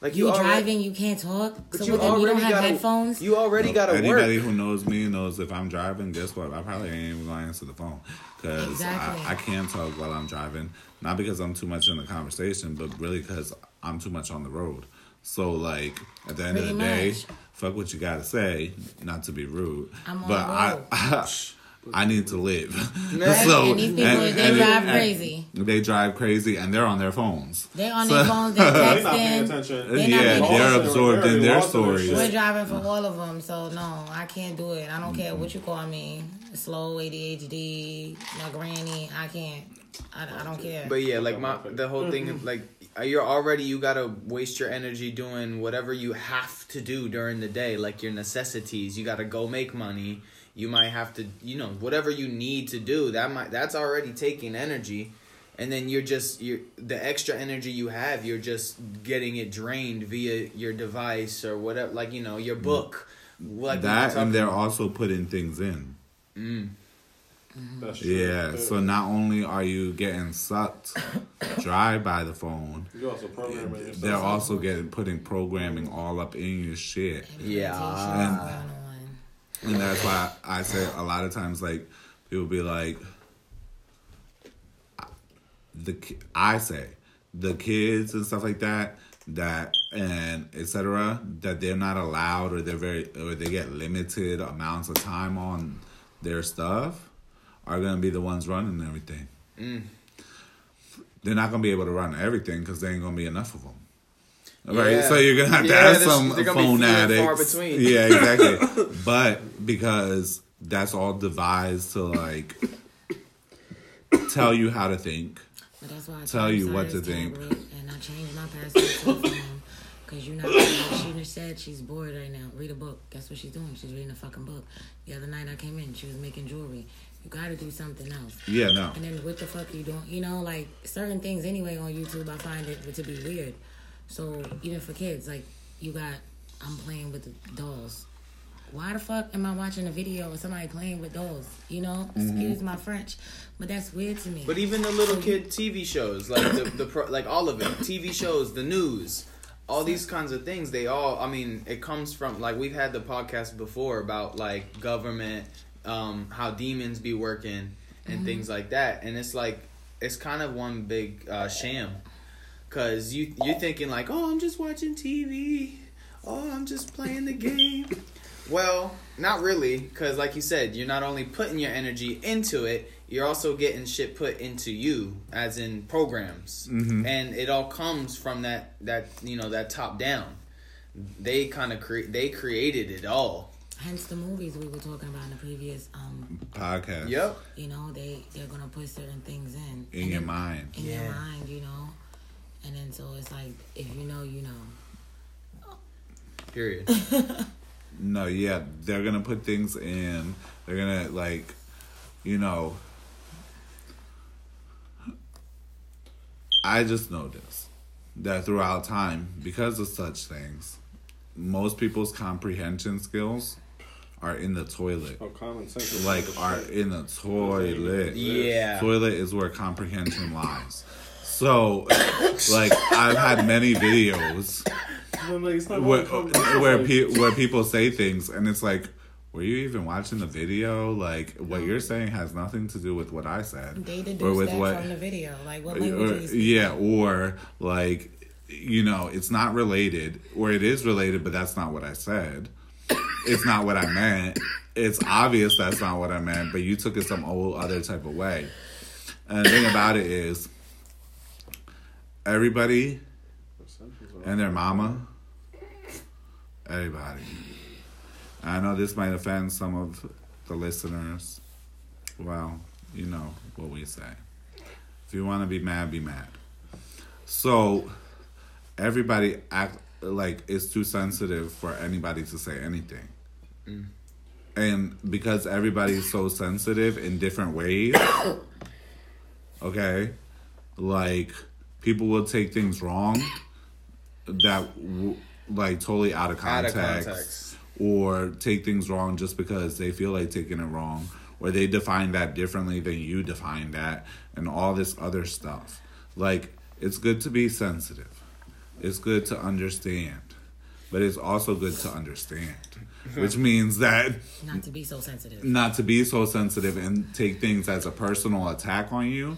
Like 0.00 0.14
You, 0.14 0.28
already- 0.28 0.44
driving, 0.44 0.80
you 0.82 0.90
can't 0.92 1.18
talk. 1.18 1.56
but 1.70 1.78
so 1.80 1.84
you 1.86 1.92
what, 1.92 2.00
then 2.02 2.10
you 2.20 2.26
don't 2.26 2.28
already 2.28 2.40
have 2.42 2.50
gotta- 2.50 2.68
headphones. 2.68 3.22
You 3.22 3.36
already 3.36 3.72
got 3.72 3.86
to 3.86 3.92
work. 3.92 4.02
Anybody 4.04 4.36
who 4.36 4.52
knows 4.52 4.84
me 4.86 5.08
knows 5.08 5.40
if 5.40 5.50
I'm 5.50 5.68
driving, 5.70 6.12
guess 6.12 6.36
what? 6.36 6.52
I 6.52 6.62
probably 6.62 6.90
ain't 6.90 7.14
even 7.14 7.26
gonna 7.26 7.46
answer 7.46 7.64
the 7.64 7.72
phone 7.72 8.00
because 8.40 8.70
Exactly. 8.72 9.22
I, 9.24 9.32
I 9.32 9.34
can't 9.36 9.68
talk 9.70 9.92
while 9.98 10.12
I'm 10.12 10.26
driving. 10.26 10.70
Not 11.00 11.16
because 11.16 11.40
I'm 11.40 11.54
too 11.54 11.66
much 11.66 11.88
in 11.88 11.96
the 11.96 12.02
conversation, 12.04 12.74
but 12.74 12.98
really 13.00 13.20
because 13.20 13.54
I'm 13.82 13.98
too 13.98 14.10
much 14.10 14.30
on 14.30 14.42
the 14.42 14.50
road. 14.50 14.84
So 15.22 15.50
like 15.52 15.98
at 16.28 16.36
the 16.36 16.44
end 16.44 16.56
Pretty 16.58 16.70
of 16.72 16.78
the 16.78 16.84
day, 16.84 17.14
fuck 17.52 17.74
what 17.74 17.92
you 17.92 17.98
gotta 17.98 18.22
say. 18.22 18.72
Not 19.02 19.24
to 19.24 19.32
be 19.32 19.46
rude, 19.46 19.90
I'm 20.06 20.22
on 20.24 20.28
but 20.28 20.46
the 20.46 20.52
I, 20.52 20.72
road. 20.72 20.84
I 20.92 21.26
I 21.94 22.04
need 22.04 22.26
to 22.28 22.36
live. 22.36 22.74
Right, 23.14 23.36
so 23.46 23.70
and 23.70 23.78
these 23.80 23.94
people, 23.94 24.32
they 24.32 24.54
drive 24.56 24.82
crazy. 24.84 25.46
They 25.54 25.80
drive 25.80 26.14
crazy, 26.14 26.56
and 26.56 26.72
they're 26.72 26.86
on 26.86 26.98
their 26.98 27.12
phones. 27.12 27.66
They 27.74 27.90
on 27.90 28.06
So- 28.08 28.14
their 28.14 28.24
phones, 28.24 28.54
they're 28.56 28.70
They're 28.72 29.02
not 29.02 29.12
paying 29.12 29.42
texting. 29.42 29.44
attention. 29.44 29.88
They're 29.88 30.08
yeah, 30.08 30.40
paying 30.40 30.58
they're 30.58 30.80
absorbed 30.80 31.26
in 31.26 31.40
their 31.42 31.54
lost 31.56 31.74
in 31.74 31.82
their 31.82 31.98
stories. 31.98 32.12
We're 32.12 32.30
driving 32.30 32.66
for 32.66 32.86
all 32.86 33.04
of 33.04 33.16
them, 33.16 33.40
so 33.40 33.68
no, 33.70 34.04
I 34.10 34.26
can't 34.26 34.56
do 34.56 34.72
it. 34.72 34.90
I 34.90 35.00
don't 35.00 35.14
care 35.14 35.34
what 35.34 35.54
you 35.54 35.60
call 35.60 35.86
me, 35.86 36.24
slow 36.54 36.96
ADHD, 36.96 38.16
my 38.42 38.50
granny. 38.50 39.10
I 39.16 39.28
can't. 39.28 39.64
I, 40.14 40.40
I 40.40 40.44
don't 40.44 40.60
care. 40.60 40.86
But 40.88 41.02
yeah, 41.02 41.20
like 41.20 41.38
my 41.38 41.56
the 41.64 41.88
whole 41.88 42.10
thing 42.10 42.28
of 42.28 42.44
like 42.44 42.62
uh, 42.98 43.02
you're 43.02 43.22
already 43.24 43.62
you 43.64 43.78
gotta 43.78 44.10
waste 44.26 44.60
your 44.60 44.70
energy 44.70 45.10
doing 45.10 45.60
whatever 45.60 45.92
you 45.92 46.12
have 46.12 46.68
to 46.68 46.80
do 46.80 47.08
during 47.08 47.40
the 47.40 47.48
day, 47.48 47.76
like 47.76 48.02
your 48.02 48.12
necessities. 48.12 48.98
You 48.98 49.04
gotta 49.04 49.24
go 49.24 49.46
make 49.48 49.72
money. 49.74 50.22
You 50.56 50.68
might 50.68 50.88
have 50.88 51.12
to, 51.14 51.26
you 51.42 51.56
know, 51.58 51.68
whatever 51.80 52.10
you 52.10 52.26
need 52.28 52.68
to 52.68 52.80
do. 52.80 53.10
That 53.12 53.30
might 53.30 53.50
that's 53.50 53.74
already 53.74 54.12
taking 54.14 54.56
energy, 54.56 55.12
and 55.58 55.70
then 55.70 55.88
you're 55.90 56.00
just 56.14 56.40
you're 56.40 56.60
the 56.76 56.96
extra 57.04 57.34
energy 57.36 57.70
you 57.70 57.88
have. 57.88 58.24
You're 58.24 58.38
just 58.38 58.78
getting 59.02 59.36
it 59.36 59.52
drained 59.52 60.04
via 60.04 60.48
your 60.54 60.72
device 60.72 61.44
or 61.44 61.58
whatever, 61.58 61.92
like 61.92 62.12
you 62.12 62.22
know 62.22 62.38
your 62.38 62.56
book. 62.56 63.06
Like 63.38 63.50
we 63.50 63.56
were 63.60 63.76
Mm. 63.76 63.82
that 63.82 64.16
and 64.16 64.34
they're 64.34 64.44
about. 64.48 64.58
also 64.58 64.88
putting 64.88 65.26
things 65.26 65.60
in. 65.60 65.94
Mm. 66.36 66.68
That's 67.80 67.98
true. 67.98 68.10
Yeah, 68.10 68.56
so 68.56 68.80
not 68.80 69.08
only 69.08 69.44
are 69.44 69.62
you 69.62 69.92
getting 69.92 70.32
sucked 70.34 70.96
dry 71.60 71.98
by 71.98 72.24
the 72.24 72.34
phone, 72.34 72.86
you 72.98 73.10
also 73.10 73.28
programming 73.28 73.92
they're 74.00 74.16
also 74.16 74.56
getting 74.58 74.88
putting 74.88 75.18
programming 75.20 75.88
all 75.88 76.18
up 76.20 76.34
in 76.34 76.64
your 76.64 76.76
shit. 76.76 77.26
Yeah. 77.40 78.62
Meditation 79.62 79.72
going 79.72 79.74
on. 79.74 79.80
And 79.80 79.80
that's 79.80 80.04
why 80.04 80.32
I 80.44 80.62
say 80.62 80.88
a 80.96 81.02
lot 81.02 81.24
of 81.24 81.32
times, 81.32 81.62
like 81.62 81.88
people 82.30 82.46
be 82.46 82.62
like, 82.62 82.98
the 85.74 85.96
I 86.34 86.58
say 86.58 86.88
the 87.34 87.54
kids 87.54 88.14
and 88.14 88.24
stuff 88.24 88.42
like 88.42 88.60
that 88.60 88.96
that 89.28 89.76
and 89.92 90.48
etc 90.54 91.20
that 91.40 91.60
they're 91.60 91.76
not 91.76 91.96
allowed 91.96 92.52
or 92.52 92.62
they're 92.62 92.76
very 92.76 93.10
or 93.16 93.34
they 93.34 93.50
get 93.50 93.72
limited 93.72 94.40
amounts 94.40 94.88
of 94.88 94.94
time 94.94 95.36
on 95.36 95.78
their 96.22 96.42
stuff 96.42 97.10
are 97.66 97.80
gonna 97.80 97.98
be 97.98 98.10
the 98.10 98.20
ones 98.20 98.46
running 98.46 98.86
everything. 98.86 99.26
Mm. 99.58 99.82
They're 101.24 101.34
not 101.34 101.50
gonna 101.50 101.62
be 101.62 101.72
able 101.72 101.86
to 101.86 101.90
run 101.90 102.14
everything 102.14 102.60
because 102.60 102.80
there 102.80 102.92
ain't 102.92 103.02
gonna 103.02 103.16
be 103.16 103.26
enough 103.26 103.54
of 103.54 103.64
them. 103.64 103.74
Right, 104.66 104.92
Yeah. 104.92 105.08
so 105.08 105.16
you're 105.16 105.36
gonna 105.36 105.56
have 105.56 105.64
to 105.64 105.70
Yeah, 105.70 105.92
have 105.92 106.02
some 106.02 106.28
they're 106.30 106.38
be 106.44 106.44
phone 106.44 106.78
few 106.78 106.86
addicts. 106.86 107.22
far 107.22 107.36
between. 107.36 107.80
Yeah, 107.80 108.06
exactly. 108.06 108.86
but 109.04 109.64
because 109.66 110.40
that's 110.60 110.92
all 110.94 111.12
devised 111.14 111.92
to 111.92 112.02
like 112.04 112.56
tell 114.30 114.52
you 114.54 114.70
how 114.70 114.88
to 114.88 114.96
think. 114.98 115.40
But 115.80 115.90
that's 115.90 116.08
why 116.08 116.22
I 116.22 116.24
Tell 116.24 116.50
you 116.52 116.72
what 116.72 116.90
to 116.90 117.00
think. 117.00 117.36
And 117.36 117.90
I 117.90 117.98
changed 118.00 118.34
my 118.34 118.46
password 118.46 119.22
to 119.22 119.28
a. 119.28 119.42
Because 120.04 120.26
you're 120.28 120.36
not 120.36 120.52
She 120.52 121.12
just 121.14 121.32
said 121.34 121.58
she's 121.58 121.80
bored 121.82 122.14
right 122.14 122.30
now. 122.32 122.46
Read 122.56 122.70
a 122.70 122.74
book. 122.74 122.98
Guess 123.10 123.28
what 123.28 123.38
she's 123.40 123.50
doing? 123.50 123.74
She's 123.74 123.92
reading 123.92 124.10
a 124.10 124.14
fucking 124.14 124.44
book. 124.44 124.64
The 125.04 125.14
other 125.14 125.26
night 125.26 125.48
I 125.50 125.56
came 125.56 125.78
in, 125.80 125.94
she 125.94 126.06
was 126.06 126.16
making 126.16 126.46
jewelry. 126.46 126.86
You 127.24 127.30
gotta 127.30 127.56
do 127.56 127.70
something 127.72 128.10
else. 128.12 128.36
Yeah, 128.46 128.70
no. 128.70 128.92
And 128.94 129.02
then 129.04 129.16
what 129.24 129.36
the 129.38 129.46
fuck 129.46 129.72
are 129.72 129.76
you 129.76 129.82
doing? 129.82 130.02
You 130.08 130.20
know, 130.20 130.40
like 130.42 130.68
certain 130.84 131.18
things 131.18 131.44
anyway 131.44 131.76
on 131.76 131.92
YouTube, 131.92 132.28
I 132.28 132.36
find 132.38 132.68
it 132.68 132.94
to 132.94 133.02
be 133.02 133.14
weird. 133.24 133.54
So 134.08 134.42
even 134.62 134.80
for 134.80 134.92
kids, 134.92 135.28
like 135.28 135.44
you 135.80 135.92
got, 135.92 136.14
I'm 136.64 136.76
playing 136.78 137.12
with 137.12 137.24
the 137.24 137.52
dolls. 137.62 138.06
Why 138.72 138.92
the 138.92 138.98
fuck 138.98 139.32
am 139.34 139.46
I 139.46 139.54
watching 139.54 139.86
a 139.86 139.90
video 139.90 140.32
of 140.32 140.40
somebody 140.40 140.66
playing 140.66 141.00
with 141.00 141.12
dolls? 141.12 141.48
You 141.68 141.82
know, 141.82 142.10
excuse 142.16 142.62
my 142.62 142.76
French, 142.76 143.16
but 143.58 143.68
that's 143.68 143.92
weird 143.92 144.18
to 144.18 144.28
me. 144.30 144.42
But 144.46 144.58
even 144.58 144.82
the 144.82 144.90
little 144.90 145.16
kid 145.16 145.46
TV 145.48 145.84
shows, 145.84 146.28
like 146.28 146.52
the 146.52 146.64
the 146.64 146.86
pro, 146.86 147.06
like 147.06 147.26
all 147.26 147.48
of 147.48 147.60
it, 147.60 147.68
TV 147.78 148.12
shows, 148.12 148.54
the 148.54 148.64
news, 148.64 149.26
all 149.68 149.84
these 149.84 150.04
kinds 150.04 150.32
of 150.32 150.44
things, 150.44 150.72
they 150.72 150.88
all. 150.88 151.18
I 151.18 151.28
mean, 151.28 151.64
it 151.66 151.80
comes 151.80 152.12
from 152.12 152.40
like 152.40 152.56
we've 152.56 152.74
had 152.74 152.92
the 152.92 153.00
podcast 153.00 153.56
before 153.56 154.00
about 154.00 154.36
like 154.36 154.80
government, 154.80 155.46
um, 155.84 156.28
how 156.30 156.50
demons 156.50 156.98
be 156.98 157.14
working 157.14 157.76
and 158.08 158.24
things 158.24 158.48
like 158.48 158.70
that, 158.70 159.02
and 159.04 159.16
it's 159.16 159.34
like 159.34 159.60
it's 160.00 160.16
kind 160.16 160.42
of 160.42 160.54
one 160.54 160.82
big 160.82 161.28
uh, 161.28 161.48
sham, 161.48 161.90
cause 162.70 163.12
you 163.12 163.34
you're 163.44 163.58
thinking 163.58 163.88
like, 163.88 164.10
oh, 164.10 164.30
I'm 164.30 164.38
just 164.40 164.58
watching 164.58 164.94
TV, 164.94 165.76
oh, 166.24 166.50
I'm 166.52 166.66
just 166.66 166.94
playing 166.94 167.24
the 167.26 167.32
game. 167.34 167.86
Well, 168.48 168.94
not 169.18 169.40
really, 169.40 169.76
because 169.78 170.18
like 170.18 170.36
you 170.36 170.40
said, 170.40 170.76
you're 170.76 170.86
not 170.86 171.02
only 171.02 171.24
putting 171.24 171.58
your 171.58 171.72
energy 171.72 172.20
into 172.22 172.64
it, 172.64 172.92
you're 173.08 173.26
also 173.26 173.56
getting 173.56 173.86
shit 173.86 174.14
put 174.14 174.38
into 174.38 174.70
you, 174.70 175.16
as 175.32 175.58
in 175.58 175.82
programs, 175.82 176.68
and 176.70 177.34
it 177.34 177.50
all 177.50 177.64
comes 177.64 178.16
from 178.16 178.42
that 178.42 178.74
that 178.82 179.08
you 179.24 179.34
know 179.36 179.48
that 179.48 179.70
top 179.70 179.98
down. 179.98 180.26
They 181.18 181.48
kind 181.48 181.72
of 181.72 181.80
create 181.80 182.12
they 182.12 182.28
created 182.28 182.92
it 182.92 183.04
all. 183.04 183.52
Hence 183.78 184.06
the 184.06 184.14
movies 184.14 184.56
we 184.56 184.68
were 184.68 184.78
talking 184.78 185.08
about 185.08 185.24
in 185.24 185.30
the 185.30 185.36
previous. 185.36 185.88
Um, 185.92 186.38
Podcast. 186.52 187.08
Yep. 187.08 187.36
you 187.56 187.66
know, 187.66 187.90
they 187.92 188.22
they're 188.32 188.46
gonna 188.46 188.68
put 188.68 188.88
certain 188.88 189.22
things 189.22 189.56
in 189.56 189.88
In 189.92 190.02
And 190.02 190.10
your 190.12 190.20
then- 190.20 190.26
mind. 190.26 190.68
in 190.76 190.84
Yeah. 190.84 191.02
your 191.02 191.12
mind, 191.12 191.48
you 191.48 191.60
know. 191.62 191.88
And 192.66 192.74
then 192.74 192.92
so 192.92 193.04
it's 193.18 193.30
like 193.30 193.52
if 193.74 193.94
you 193.94 194.04
know, 194.04 194.22
you 194.22 194.42
know. 194.42 195.70
Period. 196.52 196.88
No, 197.98 198.26
yeah, 198.26 198.62
they're 198.82 199.02
gonna 199.02 199.20
put 199.20 199.42
things 199.44 199.76
in. 199.76 200.34
They're 200.66 200.76
gonna 200.76 201.08
like, 201.08 201.54
you 202.24 202.38
know. 202.38 202.76
I 206.62 206.84
just 206.84 207.10
noticed 207.10 207.68
that 208.16 208.44
throughout 208.44 208.84
time, 208.84 209.28
because 209.42 209.78
of 209.78 209.88
such 209.88 210.24
things, 210.24 210.78
most 211.36 211.78
people's 211.78 212.12
comprehension 212.12 212.98
skills 212.98 213.56
are 214.20 214.34
in 214.34 214.52
the 214.52 214.64
toilet. 214.64 215.18
Oh, 215.20 215.28
common 215.28 215.68
sense. 215.68 216.04
Like 216.04 216.24
are 216.38 216.58
in 216.70 216.90
the 216.90 217.04
toilet. 217.04 218.16
Yeah. 218.16 218.80
Toilet 218.80 219.14
is 219.14 219.32
where 219.32 219.48
comprehension 219.48 220.34
lies. 220.34 220.84
So, 221.36 221.86
like 222.50 222.72
I've 222.92 223.18
had 223.18 223.46
many 223.46 223.74
videos 223.74 224.66
like, 225.68 225.82
where 225.82 226.10
all 226.10 226.34
uh, 226.34 226.60
where, 226.60 226.78
pe- 226.82 227.18
where 227.18 227.30
people 227.32 227.62
say 227.62 227.90
things 227.90 228.30
and 228.30 228.48
it's 228.48 228.62
like 228.62 228.88
were 229.34 229.42
you 229.42 229.58
even 229.68 229.84
watching 229.84 230.20
the 230.20 230.26
video? 230.26 230.92
Like 230.92 231.36
what 231.36 231.60
you're 231.60 231.80
saying 231.80 232.08
has 232.08 232.32
nothing 232.32 232.68
to 232.68 232.78
do 232.78 232.94
with 232.94 233.12
what 233.12 233.26
i 233.26 233.42
said 233.42 233.84
They 233.84 233.98
or 234.18 234.32
with 234.32 234.48
that 234.48 234.58
what 234.58 234.76
from 234.78 234.88
the 234.88 234.96
video. 234.96 235.36
Like 235.44 235.62
what 235.62 235.76
uh, 235.76 235.80
language 235.80 236.30
or, 236.30 236.32
are 236.32 236.34
yeah 236.34 236.70
or 236.72 237.36
like 237.60 238.10
you 238.48 238.82
know 238.82 239.10
it's 239.12 239.30
not 239.30 239.52
related 239.52 240.22
or 240.34 240.50
it 240.50 240.62
is 240.62 240.86
related 240.86 241.22
but 241.22 241.34
that's 241.34 241.54
not 241.54 241.70
what 241.70 241.84
i 241.84 241.92
said. 241.92 242.48
It's 243.26 243.44
not 243.44 243.66
what 243.66 243.76
i 243.76 243.84
meant. 243.84 244.38
It's 244.74 245.00
obvious 245.04 245.58
that's 245.58 245.82
not 245.82 245.98
what 245.98 246.10
i 246.10 246.18
meant 246.18 246.50
but 246.50 246.62
you 246.62 246.76
took 246.76 246.96
it 246.96 247.02
some 247.02 247.26
old 247.26 247.56
other 247.56 247.82
type 247.82 248.06
of 248.06 248.16
way. 248.16 248.48
And 249.28 249.44
the 249.44 249.50
thing 249.50 249.66
about 249.66 249.96
it 249.96 250.06
is 250.06 250.48
everybody 252.26 253.00
and 254.24 254.40
their 254.40 254.50
mama. 254.50 255.06
Everybody. 256.68 257.22
I 258.42 258.60
know 258.60 258.74
this 258.74 258.96
might 258.96 259.12
offend 259.12 259.52
some 259.52 259.76
of 259.76 260.10
the 260.48 260.54
listeners. 260.54 261.40
Well, 262.18 262.60
you 262.94 263.06
know 263.06 263.32
what 263.54 263.70
we 263.70 263.84
say. 263.84 264.02
If 265.06 265.14
you 265.14 265.24
want 265.24 265.42
to 265.42 265.46
be 265.46 265.60
mad, 265.60 265.90
be 265.90 266.00
mad. 266.00 266.26
So, 267.24 267.90
everybody 268.76 269.38
act 269.50 269.78
like 270.00 270.42
it's 270.48 270.66
too 270.66 270.84
sensitive 270.84 271.52
for 271.52 271.74
anybody 271.74 272.24
to 272.24 272.38
say 272.38 272.58
anything. 272.58 273.08
And 274.56 274.96
because 275.08 275.46
everybody's 275.46 276.10
so 276.10 276.28
sensitive 276.28 276.98
in 276.98 277.18
different 277.18 277.54
ways, 277.54 277.94
okay, 279.62 280.10
like 280.76 281.32
people 281.86 282.08
will 282.08 282.24
take 282.24 282.52
things 282.52 282.82
wrong 282.82 283.22
that 284.26 284.66
w- 284.76 285.16
like 285.48 285.78
totally 285.78 286.12
out 286.12 286.32
of 286.32 286.44
Out 286.44 286.64
of 286.64 286.74
context, 286.74 287.06
context. 287.08 287.56
or 287.78 288.30
take 288.40 288.64
things 288.64 288.90
wrong 288.90 289.16
just 289.16 289.36
because 289.36 289.78
they 289.78 289.92
feel 289.92 290.10
like 290.10 290.30
taking 290.30 290.58
it 290.58 290.64
wrong 290.64 291.08
or 291.38 291.52
they 291.52 291.68
define 291.68 292.10
that 292.12 292.34
differently 292.34 292.80
than 292.80 292.98
you 292.98 293.22
define 293.22 293.70
that 293.70 294.04
and 294.34 294.48
all 294.48 294.74
this 294.74 294.96
other 295.00 295.24
stuff 295.24 295.80
like 296.16 296.56
it's 296.80 296.98
good 296.98 297.20
to 297.20 297.30
be 297.30 297.48
sensitive 297.48 298.20
it's 298.80 298.98
good 298.98 299.24
to 299.26 299.38
understand 299.38 300.20
but 300.90 301.02
it's 301.02 301.16
also 301.16 301.54
good 301.54 301.76
to 301.76 301.88
understand 301.88 302.56
which 303.14 303.36
means 303.36 303.78
that 303.78 304.12
Not 304.44 304.64
to 304.64 304.70
be 304.70 304.82
so 304.82 304.98
sensitive. 304.98 305.44
not 305.44 305.74
to 305.74 305.84
be 305.84 306.02
so 306.02 306.24
sensitive 306.26 306.76
and 306.76 307.14
take 307.14 307.40
things 307.40 307.68
as 307.68 307.86
a 307.86 307.92
personal 307.92 308.48
attack 308.48 308.92
on 308.92 309.06
you 309.08 309.36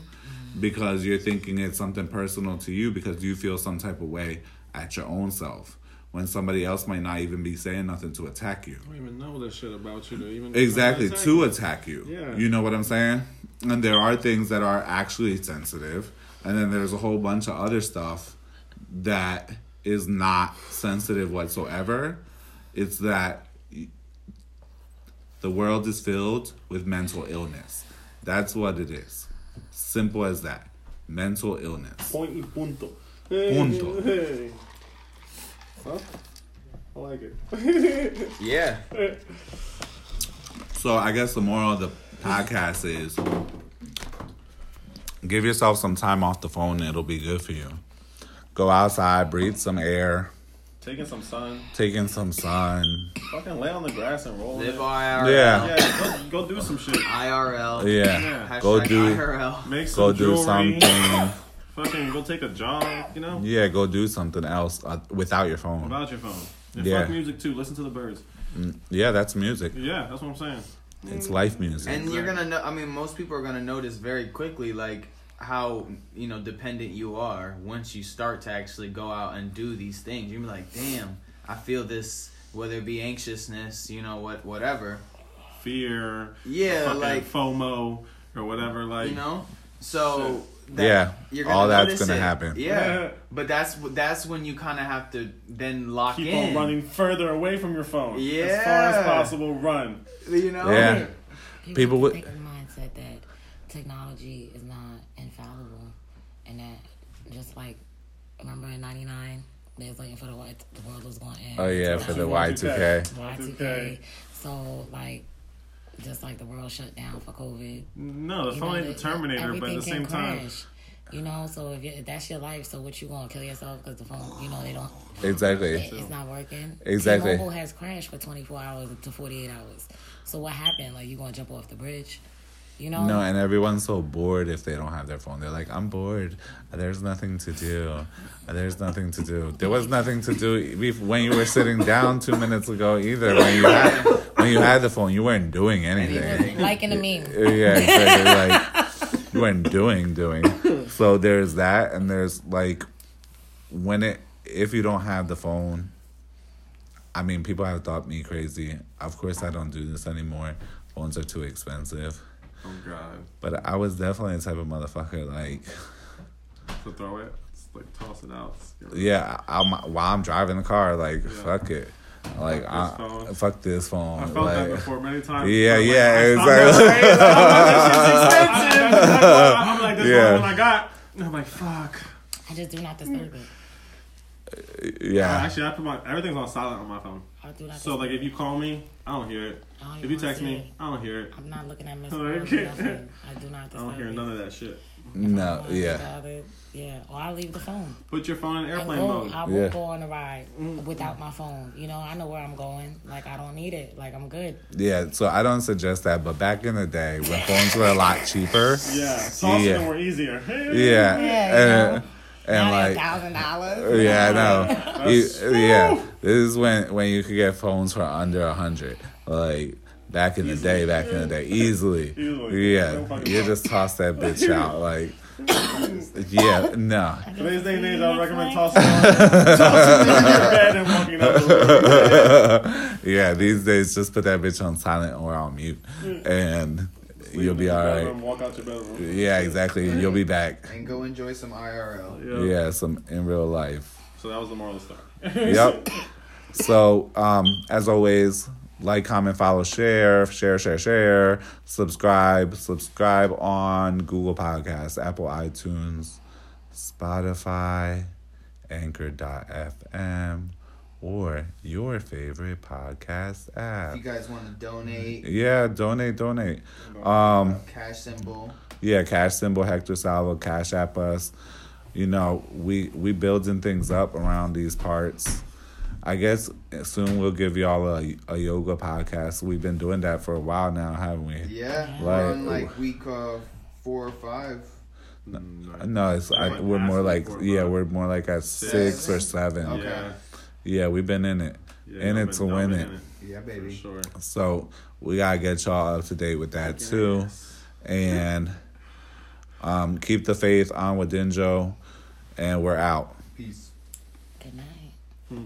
because 0.60 1.04
you're 1.04 1.18
thinking 1.18 1.58
it's 1.58 1.78
something 1.78 2.08
personal 2.08 2.58
to 2.58 2.72
you 2.72 2.90
because 2.90 3.22
you 3.22 3.36
feel 3.36 3.58
some 3.58 3.78
type 3.78 4.00
of 4.00 4.08
way 4.08 4.42
at 4.74 4.96
your 4.96 5.06
own 5.06 5.30
self 5.30 5.78
when 6.10 6.26
somebody 6.26 6.64
else 6.64 6.86
might 6.86 7.02
not 7.02 7.20
even 7.20 7.42
be 7.42 7.54
saying 7.54 7.86
nothing 7.86 8.12
to 8.14 8.26
attack 8.26 8.66
you. 8.66 8.76
I 8.82 8.86
don't 8.86 8.96
even 8.96 9.18
know 9.18 9.38
this 9.38 9.54
shit 9.54 9.72
about 9.72 10.10
you 10.10 10.18
to 10.18 10.28
even 10.28 10.54
Exactly, 10.54 11.06
attack 11.06 11.18
to 11.20 11.36
you. 11.36 11.44
attack 11.44 11.86
you. 11.86 12.06
Yeah. 12.08 12.36
You 12.36 12.48
know 12.48 12.62
what 12.62 12.72
I'm 12.74 12.84
saying? 12.84 13.22
And 13.62 13.82
there 13.82 13.98
are 14.00 14.16
things 14.16 14.48
that 14.48 14.62
are 14.62 14.82
actually 14.84 15.42
sensitive, 15.42 16.10
and 16.44 16.56
then 16.56 16.70
there's 16.70 16.92
a 16.92 16.96
whole 16.96 17.18
bunch 17.18 17.46
of 17.48 17.54
other 17.56 17.80
stuff 17.80 18.36
that 19.02 19.50
is 19.84 20.08
not 20.08 20.56
sensitive 20.70 21.30
whatsoever. 21.30 22.18
It's 22.74 22.98
that 22.98 23.46
the 25.40 25.50
world 25.50 25.86
is 25.86 26.00
filled 26.00 26.52
with 26.68 26.86
mental 26.86 27.24
illness. 27.28 27.84
That's 28.22 28.54
what 28.54 28.78
it 28.78 28.90
is. 28.90 29.27
Simple 29.88 30.26
as 30.26 30.42
that. 30.42 30.68
Mental 31.08 31.56
illness. 31.56 32.12
Point 32.12 32.34
y 32.36 32.42
punto. 32.42 32.90
Hey, 33.30 33.56
Punto. 33.56 34.02
Hey. 34.02 34.50
Huh? 35.82 35.98
I 36.94 36.98
like 36.98 37.22
it. 37.22 38.28
Yeah. 38.38 38.76
So 40.74 40.94
I 40.94 41.12
guess 41.12 41.32
the 41.32 41.40
moral 41.40 41.72
of 41.72 41.80
the 41.80 41.88
podcast 42.22 42.84
is 42.84 43.16
give 45.26 45.46
yourself 45.46 45.78
some 45.78 45.94
time 45.94 46.22
off 46.22 46.42
the 46.42 46.50
phone. 46.50 46.82
It'll 46.82 47.02
be 47.02 47.18
good 47.18 47.40
for 47.40 47.52
you. 47.52 47.70
Go 48.52 48.68
outside, 48.68 49.30
breathe 49.30 49.56
some 49.56 49.78
air, 49.78 50.30
Taking 50.80 51.04
some 51.04 51.22
sun. 51.22 51.60
Taking 51.74 52.08
some 52.08 52.32
sun. 52.32 53.10
Fucking 53.32 53.58
lay 53.58 53.70
on 53.70 53.82
the 53.82 53.90
grass 53.90 54.26
and 54.26 54.38
roll. 54.40 54.56
Live 54.56 54.74
it. 54.76 54.78
IRL. 54.78 55.30
Yeah. 55.32 55.66
Yeah, 55.66 56.22
go, 56.30 56.42
go 56.42 56.48
do 56.48 56.60
some 56.60 56.78
shit. 56.78 56.94
IRL. 56.94 57.84
Yeah, 57.84 58.20
Yeah. 58.20 58.60
go 58.60 58.80
do 58.80 59.14
IRL. 59.16 59.66
Make 59.68 59.88
some 59.88 60.04
go 60.04 60.12
do 60.12 60.36
something. 60.36 60.80
Fucking 61.74 62.10
go 62.10 62.22
take 62.22 62.42
a 62.42 62.48
jog, 62.48 62.84
you 63.14 63.20
know? 63.20 63.40
Yeah, 63.42 63.68
go 63.68 63.86
do 63.86 64.08
something 64.08 64.44
else 64.44 64.82
uh, 64.84 64.98
without 65.10 65.48
your 65.48 65.58
phone. 65.58 65.82
Without 65.84 66.10
your 66.10 66.20
phone. 66.20 66.34
And 66.76 66.86
Yeah. 66.86 67.00
fuck 67.02 67.10
music 67.10 67.38
too. 67.38 67.54
Listen 67.54 67.74
to 67.76 67.82
the 67.82 67.90
birds. 67.90 68.22
Yeah, 68.90 69.10
that's 69.12 69.34
music. 69.34 69.72
Yeah, 69.76 70.06
that's 70.08 70.22
what 70.22 70.28
I'm 70.30 70.36
saying. 70.36 70.62
It's 71.08 71.28
life 71.28 71.60
music. 71.60 71.92
And 71.92 72.12
you're 72.12 72.24
gonna 72.26 72.44
know. 72.44 72.60
I 72.62 72.72
mean, 72.72 72.88
most 72.88 73.16
people 73.16 73.36
are 73.36 73.42
gonna 73.42 73.60
notice 73.60 73.96
very 73.96 74.26
quickly, 74.28 74.72
like 74.72 75.06
how 75.38 75.86
you 76.14 76.26
know 76.28 76.40
dependent 76.40 76.90
you 76.90 77.16
are 77.16 77.56
once 77.62 77.94
you 77.94 78.02
start 78.02 78.42
to 78.42 78.50
actually 78.50 78.88
go 78.88 79.10
out 79.10 79.34
and 79.36 79.54
do 79.54 79.76
these 79.76 80.00
things. 80.00 80.30
You're 80.32 80.40
like, 80.42 80.72
damn, 80.74 81.18
I 81.46 81.54
feel 81.54 81.84
this. 81.84 82.30
Whether 82.52 82.76
it 82.76 82.84
be 82.86 83.00
anxiousness, 83.02 83.90
you 83.90 84.02
know 84.02 84.16
what, 84.16 84.44
whatever. 84.44 84.98
Fear. 85.60 86.34
Yeah, 86.46 86.92
like 86.94 87.24
FOMO 87.24 88.04
or 88.34 88.44
whatever. 88.44 88.84
Like 88.84 89.10
you 89.10 89.16
know. 89.16 89.46
So 89.80 90.42
that, 90.70 90.82
Yeah, 90.82 91.12
you're 91.30 91.48
all 91.50 91.68
that's 91.68 91.98
gonna 92.00 92.14
it. 92.14 92.20
happen. 92.20 92.54
Yeah, 92.56 93.00
Yeah. 93.02 93.10
but 93.32 93.46
that's 93.48 93.74
that's 93.74 94.26
when 94.26 94.44
you 94.44 94.54
kind 94.56 94.80
of 94.80 94.86
have 94.86 95.10
to 95.12 95.30
then 95.48 95.92
lock 95.92 96.16
keep 96.16 96.28
in. 96.28 96.48
on 96.48 96.54
running 96.54 96.82
further 96.82 97.30
away 97.30 97.58
from 97.58 97.74
your 97.74 97.84
phone. 97.84 98.16
Yeah, 98.18 98.44
As 98.44 98.64
far 98.64 98.72
as 99.00 99.04
possible, 99.06 99.54
run. 99.54 100.04
You 100.28 100.50
know. 100.52 100.70
Yeah. 100.70 101.06
People 101.74 101.98
would- 102.00 102.14
take 102.14 102.24
mindset 102.26 102.94
that 102.94 103.18
technology 103.68 104.50
is 104.54 104.62
not 104.62 104.76
infallible, 104.76 104.87
and 106.58 106.74
that 106.74 107.32
just 107.32 107.56
like 107.56 107.76
remember 108.40 108.66
in 108.68 108.80
'99 108.80 109.42
they 109.78 109.88
was 109.88 109.98
waiting 109.98 110.16
for 110.16 110.26
the 110.26 110.34
white 110.34 110.64
the 110.74 110.82
world 110.88 111.04
was 111.04 111.18
going 111.18 111.34
to 111.36 111.40
end. 111.42 111.60
oh 111.60 111.68
yeah, 111.68 111.98
for 111.98 112.12
the 112.12 112.26
Y 112.26 112.52
two 112.52 112.66
K. 112.66 113.02
Y2K. 113.16 113.98
So 114.32 114.86
like, 114.92 115.24
just 116.02 116.22
like 116.22 116.38
the 116.38 116.46
world 116.46 116.70
shut 116.70 116.94
down 116.96 117.20
for 117.20 117.32
COVID. 117.32 117.84
No, 117.96 118.48
it's 118.48 118.56
you 118.56 118.60
phone 118.60 118.84
the 118.84 118.94
Terminator, 118.94 119.52
but 119.54 119.68
at 119.70 119.76
the 119.76 119.82
same 119.82 120.04
can 120.06 120.12
time. 120.12 120.50
You 121.10 121.22
know, 121.22 121.46
so 121.50 121.72
if, 121.72 121.82
you, 121.82 121.90
if 121.92 122.04
that's 122.04 122.28
your 122.28 122.38
life, 122.40 122.66
so 122.66 122.82
what 122.82 123.00
you 123.00 123.08
gonna 123.08 123.28
kill 123.28 123.42
yourself 123.42 123.82
because 123.82 123.98
the 123.98 124.04
phone, 124.04 124.42
you 124.42 124.50
know, 124.50 124.60
they 124.62 124.74
don't, 124.74 124.90
Exactly. 125.22 125.74
it- 125.74 125.92
it's 125.92 126.10
not 126.10 126.26
working. 126.28 126.78
Exactly. 126.84 127.32
T-Mobile 127.32 127.50
has 127.50 127.72
crashed 127.72 128.10
for 128.10 128.18
24 128.18 128.60
hours 128.60 128.88
to 129.02 129.10
48 129.10 129.48
hours. 129.50 129.88
So 130.24 130.38
what 130.40 130.52
happened? 130.52 130.94
Like 130.94 131.06
you 131.08 131.16
gonna 131.16 131.32
jump 131.32 131.50
off 131.50 131.68
the 131.68 131.76
bridge? 131.76 132.20
You 132.78 132.90
know? 132.90 133.04
No, 133.04 133.20
and 133.20 133.36
everyone's 133.36 133.84
so 133.84 134.00
bored 134.00 134.48
if 134.48 134.62
they 134.64 134.76
don't 134.76 134.92
have 134.92 135.08
their 135.08 135.18
phone. 135.18 135.40
They're 135.40 135.50
like, 135.50 135.68
I'm 135.68 135.88
bored. 135.88 136.36
There's 136.70 137.02
nothing 137.02 137.38
to 137.38 137.52
do. 137.52 138.06
There's 138.46 138.78
nothing 138.78 139.10
to 139.12 139.22
do. 139.22 139.52
There 139.58 139.68
was 139.68 139.88
nothing 139.88 140.20
to 140.22 140.34
do 140.34 140.94
when 141.00 141.24
you 141.24 141.34
were 141.34 141.44
sitting 141.44 141.78
down 141.78 142.20
two 142.20 142.36
minutes 142.36 142.68
ago 142.68 142.96
either. 142.96 143.34
When 143.34 143.56
you 143.56 143.64
had 143.64 144.04
when 144.36 144.52
you 144.52 144.60
had 144.60 144.82
the 144.82 144.90
phone, 144.90 145.12
you 145.12 145.24
weren't 145.24 145.50
doing 145.50 145.84
anything. 145.84 146.58
like 146.58 146.82
in 146.82 146.92
a 146.92 146.94
meme. 146.94 147.32
Yeah, 147.32 147.78
exactly. 147.78 149.14
Like 149.14 149.34
you 149.34 149.40
weren't 149.40 149.70
doing 149.70 150.14
doing. 150.14 150.88
So 150.88 151.18
there's 151.18 151.54
that, 151.56 151.92
and 151.92 152.08
there's 152.08 152.44
like 152.44 152.84
when 153.70 154.02
it 154.02 154.20
if 154.44 154.72
you 154.72 154.82
don't 154.82 155.02
have 155.02 155.28
the 155.28 155.36
phone. 155.36 155.90
I 157.14 157.22
mean, 157.22 157.42
people 157.42 157.64
have 157.64 157.82
thought 157.82 158.06
me 158.06 158.22
crazy. 158.22 158.78
Of 159.00 159.16
course, 159.16 159.42
I 159.42 159.50
don't 159.50 159.70
do 159.70 159.84
this 159.84 160.06
anymore. 160.06 160.54
Phones 160.94 161.18
are 161.18 161.24
too 161.24 161.42
expensive. 161.42 162.20
Oh 162.64 162.70
god, 162.86 163.18
But 163.40 163.66
I 163.66 163.76
was 163.76 163.96
definitely 163.96 164.36
the 164.36 164.42
type 164.42 164.56
of 164.56 164.66
motherfucker 164.66 165.26
like, 165.32 165.62
to 166.84 166.92
throw 166.92 167.18
it, 167.18 167.32
just 167.54 167.74
like 167.74 167.92
toss 167.98 168.22
it 168.24 168.30
out. 168.32 168.56
yeah, 168.94 169.40
I'm 169.48 169.70
while 169.92 170.14
I'm 170.14 170.22
driving 170.22 170.56
the 170.56 170.62
car, 170.62 170.96
like 170.96 171.22
Yeah. 171.24 171.30
fuck 171.30 171.70
it, 171.70 171.88
like 172.38 172.62
Fuck 172.64 172.72
I, 172.72 172.86
this 172.88 172.96
phone. 172.98 173.34
fuck 173.34 173.62
this 173.62 173.88
phone. 173.88 174.18
I 174.22 174.26
felt 174.26 174.46
that 174.46 174.60
like, 174.62 174.70
before 174.70 175.00
many 175.00 175.20
times. 175.22 175.48
Yeah, 175.50 175.74
I'm 175.74 175.80
like, 175.80 175.88
yeah, 175.88 176.18
exactly. 176.20 176.84
like, 176.86 177.04
I'm 177.04 177.18
like, 177.18 177.92
this 177.92 178.04
shit's 178.04 178.34
expensive. 178.44 179.54
I'm 179.56 179.80
like, 179.82 179.96
this 179.98 180.06
Yeah. 180.06 180.32
one 180.40 180.44
I 180.44 180.56
got. 180.56 180.90
And 181.14 181.24
I'm 181.24 181.32
like, 181.32 181.46
fuck. 181.46 182.02
I 182.50 182.54
just 182.54 182.70
do 182.70 182.80
not 182.82 182.96
disturb 182.98 183.34
it. 183.34 184.96
yeah, 185.02 185.26
Actually, 185.42 185.66
I 185.66 185.70
put 185.72 185.84
my 185.84 186.00
everything's 186.06 186.36
on 186.36 186.48
silent 186.48 186.80
on 186.80 186.86
my 186.88 187.00
phone. 187.00 187.22
I 187.44 187.50
do 187.52 187.66
not. 187.66 187.76
So 187.78 187.96
like, 187.96 188.10
if 188.10 188.22
you 188.22 188.30
call 188.30 188.58
me, 188.58 188.84
I 189.06 189.12
don't 189.12 189.30
hear 189.30 189.46
it. 189.46 189.64
Don't 189.80 190.04
If 190.04 190.10
you 190.10 190.18
text 190.18 190.42
me, 190.42 190.56
it. 190.56 190.66
I 190.80 190.90
don't 190.90 191.00
hear 191.02 191.20
it. 191.20 191.32
I'm 191.38 191.48
not 191.48 191.68
looking 191.68 191.86
at 191.86 191.96
Miss 192.02 192.12
Oh, 192.12 192.20
okay. 192.26 192.66
I 192.66 193.34
do 193.40 193.48
not 193.50 193.60
I 193.60 193.64
disturb 193.64 193.70
don't 193.72 193.94
hear 193.94 194.08
it. 194.08 194.12
none 194.12 194.32
of 194.32 194.38
that 194.38 194.52
shit. 194.52 194.78
no, 195.14 195.64
I'll 195.66 195.72
yeah, 195.72 196.14
rather- 196.16 196.42
Yeah, 196.74 197.00
or 197.08 197.16
I 197.20 197.32
leave 197.32 197.52
the 197.52 197.58
phone. 197.60 197.94
Put 198.10 198.28
your 198.28 198.36
phone 198.36 198.64
in 198.64 198.70
airplane 198.70 198.98
go, 198.98 199.06
mode. 199.08 199.32
I 199.32 199.44
will 199.44 199.54
Yeah. 199.54 199.68
go 199.68 199.82
on 199.84 200.02
a 200.02 200.08
ride 200.08 200.46
mm. 200.60 200.84
without 200.84 201.18
my 201.18 201.30
phone. 201.30 201.72
You 201.76 201.86
know, 201.88 201.98
I 201.98 202.14
know 202.14 202.26
where 202.26 202.42
I'm 202.42 202.54
going. 202.56 203.00
Like 203.06 203.26
I 203.26 203.36
don't 203.38 203.54
need 203.54 203.72
it. 203.72 203.96
Like 203.96 204.14
I'm 204.14 204.28
good. 204.28 204.58
yeah. 204.76 205.06
So 205.12 205.26
I 205.28 205.42
don't 205.42 205.62
suggest 205.62 206.04
that. 206.04 206.22
But 206.24 206.38
back 206.38 206.64
in 206.64 206.74
the 206.74 206.86
day, 206.86 207.20
when 207.20 207.40
phones 207.46 207.74
were 207.76 207.86
a 207.86 207.94
lot 207.94 208.26
cheaper, 208.26 208.78
Yeah, 208.92 209.16
tossing 209.16 209.64
Yeah. 209.64 209.88
were 209.88 209.96
easier. 209.96 210.42
yeah, 210.74 211.18
Yeah, 211.18 212.00
uh, 212.02 212.02
and, 212.48 212.56
and 212.56 212.70
Not 212.70 212.72
like 212.72 212.96
thousand 212.96 213.32
dollars. 213.34 214.02
Yeah, 214.02 214.28
I 214.28 214.32
know. 214.32 215.10
You- 215.10 215.56
yeah, 215.56 216.02
this 216.20 216.30
is 216.30 216.56
when 216.56 216.92
when 216.92 217.08
you 217.08 217.22
could 217.22 217.36
get 217.36 217.54
phones 217.54 217.92
for 217.92 218.02
under 218.02 218.42
a 218.46 218.54
hundred. 218.54 218.98
Like 219.26 219.76
back 220.10 220.38
in 220.38 220.46
the 220.46 220.56
day, 220.56 220.86
back 220.86 221.06
in 221.06 221.20
the 221.20 221.26
day, 221.26 221.44
easily. 221.44 222.10
Easily. 222.16 222.74
Yeah, 222.74 223.04
No 223.08 223.16
you 223.18 223.42
just 223.44 223.66
toss 223.66 223.96
that 223.98 224.16
bitch 224.18 224.50
out. 224.52 224.80
Like, 224.80 225.12
yeah, 226.30 226.74
no. 226.76 227.18
Today's 227.36 227.62
day 227.62 227.74
and 227.76 227.84
age, 227.86 228.00
I 228.00 228.10
would 228.10 228.18
recommend 228.18 228.54
tossing 228.54 228.82
it 228.82 229.56
tossing 229.56 230.08
it 230.08 230.16
in 230.16 230.24
your 230.24 230.50
bed 230.50 230.76
and 230.76 230.88
walking 230.88 231.20
out 231.22 231.34
the 231.40 233.00
door. 233.02 233.12
Yeah, 233.12 233.34
these 233.34 233.64
days, 233.64 233.94
just 233.94 234.12
put 234.12 234.24
that 234.24 234.40
bitch 234.40 234.64
on 234.64 234.76
silent 234.76 235.20
or 235.20 235.34
on 235.34 235.54
mute, 235.56 235.78
mm. 236.02 236.26
and 236.26 236.88
you'll 237.32 237.54
be 237.54 237.70
all 237.70 237.84
right. 237.84 238.14
Walk 238.16 238.42
out 238.42 238.56
your 238.56 238.66
bedroom. 238.66 238.96
Yeah, 239.00 239.40
exactly. 239.40 239.90
You'll 239.90 240.12
be 240.12 240.24
back. 240.24 240.66
And 240.72 240.86
go 240.86 241.02
enjoy 241.04 241.32
some 241.32 241.52
IRL. 241.52 242.48
Yeah. 242.48 242.54
Yeah, 242.64 242.70
some 242.70 243.04
in 243.08 243.26
real 243.26 243.46
life. 243.46 243.96
So 244.18 244.28
that 244.28 244.40
was 244.40 244.48
the 244.48 244.56
moral 244.56 244.76
of 244.76 244.88
the 244.88 244.94
story. 244.94 245.52
Yep. 245.54 245.88
So, 246.52 247.10
um, 247.14 247.44
as 247.70 247.88
always, 247.88 248.48
like, 248.80 249.04
comment, 249.04 249.36
follow, 249.36 249.64
share, 249.64 250.26
share, 250.26 250.58
share, 250.58 250.78
share, 250.78 251.40
subscribe, 251.64 252.54
subscribe 252.54 253.32
on 253.38 253.98
Google 253.98 254.34
Podcasts, 254.34 255.04
Apple 255.04 255.26
iTunes, 255.26 256.18
Spotify, 256.72 258.04
Anchor.fm, 258.70 260.50
or 261.00 261.46
your 261.62 262.00
favorite 262.00 262.60
podcast 262.62 263.48
If 263.50 263.56
app. 263.58 263.96
you 263.96 264.02
guys 264.02 264.28
want 264.28 264.46
to 264.46 264.52
donate, 264.52 265.24
Yeah, 265.24 265.66
donate, 265.68 266.16
donate. 266.16 266.60
Um, 267.04 267.56
cash 267.72 268.00
symbol. 268.00 268.52
yeah, 268.80 269.02
cash 269.04 269.34
symbol 269.34 269.62
Hector 269.62 269.94
Salvo, 269.96 270.34
cash 270.36 270.72
app 270.72 270.98
us. 270.98 271.32
You 271.94 272.06
know, 272.06 272.44
we 272.52 272.88
we 272.94 273.12
building 273.12 273.60
things 273.60 273.90
up 273.90 274.14
around 274.14 274.52
these 274.54 274.76
parts. 274.76 275.42
I 276.02 276.16
guess 276.16 276.48
soon 276.84 277.18
we'll 277.18 277.32
give 277.32 277.56
y'all 277.56 277.86
a, 277.96 278.14
a 278.28 278.36
yoga 278.36 278.76
podcast. 278.76 279.42
We've 279.42 279.60
been 279.60 279.78
doing 279.78 280.00
that 280.02 280.22
for 280.22 280.34
a 280.34 280.40
while 280.40 280.70
now, 280.72 280.94
haven't 280.94 281.26
we? 281.26 281.42
Yeah, 281.48 281.88
Like- 282.00 282.02
we're 282.02 282.32
on 282.32 282.46
like 282.46 282.78
week 282.78 283.06
uh, 283.06 283.38
four 283.82 284.06
or 284.08 284.12
five. 284.12 284.60
No, 285.26 286.14
it's 286.16 286.30
I, 286.32 286.48
Like 286.48 286.60
we're 286.60 286.78
more 286.78 287.02
like 287.02 287.28
yeah, 287.40 287.64
we're 287.64 287.84
more 287.84 288.06
like 288.06 288.28
at 288.28 288.44
six 288.44 289.08
or 289.10 289.20
seven. 289.20 289.66
Okay. 289.66 289.82
Yeah. 289.84 290.12
Yeah, 290.64 290.88
we've 290.88 291.06
been 291.06 291.24
in 291.24 291.40
it, 291.40 291.56
yeah 291.86 292.02
in 292.02 292.16
it 292.16 292.26
been- 292.26 292.34
to 292.34 292.44
y'all 292.44 292.54
win 292.56 292.70
been 292.70 292.80
it. 292.80 292.88
in 293.22 293.28
Yeah, 293.30 293.40
For 293.40 293.46
baby. 293.46 293.74
sure. 293.74 294.02
So 294.20 294.68
we 295.00 295.16
gotta 295.16 295.38
get 295.38 295.64
y'all 295.64 295.96
up 295.98 296.04
to 296.06 296.14
date 296.14 296.36
with 296.36 296.52
that 296.52 296.78
too, 296.78 297.26
and 297.84 298.50
um, 299.62 299.98
keep 299.98 300.24
the 300.24 300.34
faith 300.34 300.70
on 300.72 300.96
with 300.98 301.10
Dinjo, 301.12 301.74
and 302.36 302.62
we're 302.62 302.76
out. 302.76 303.16
Peace. 303.36 303.70
Good 304.42 304.54
night. 304.54 305.44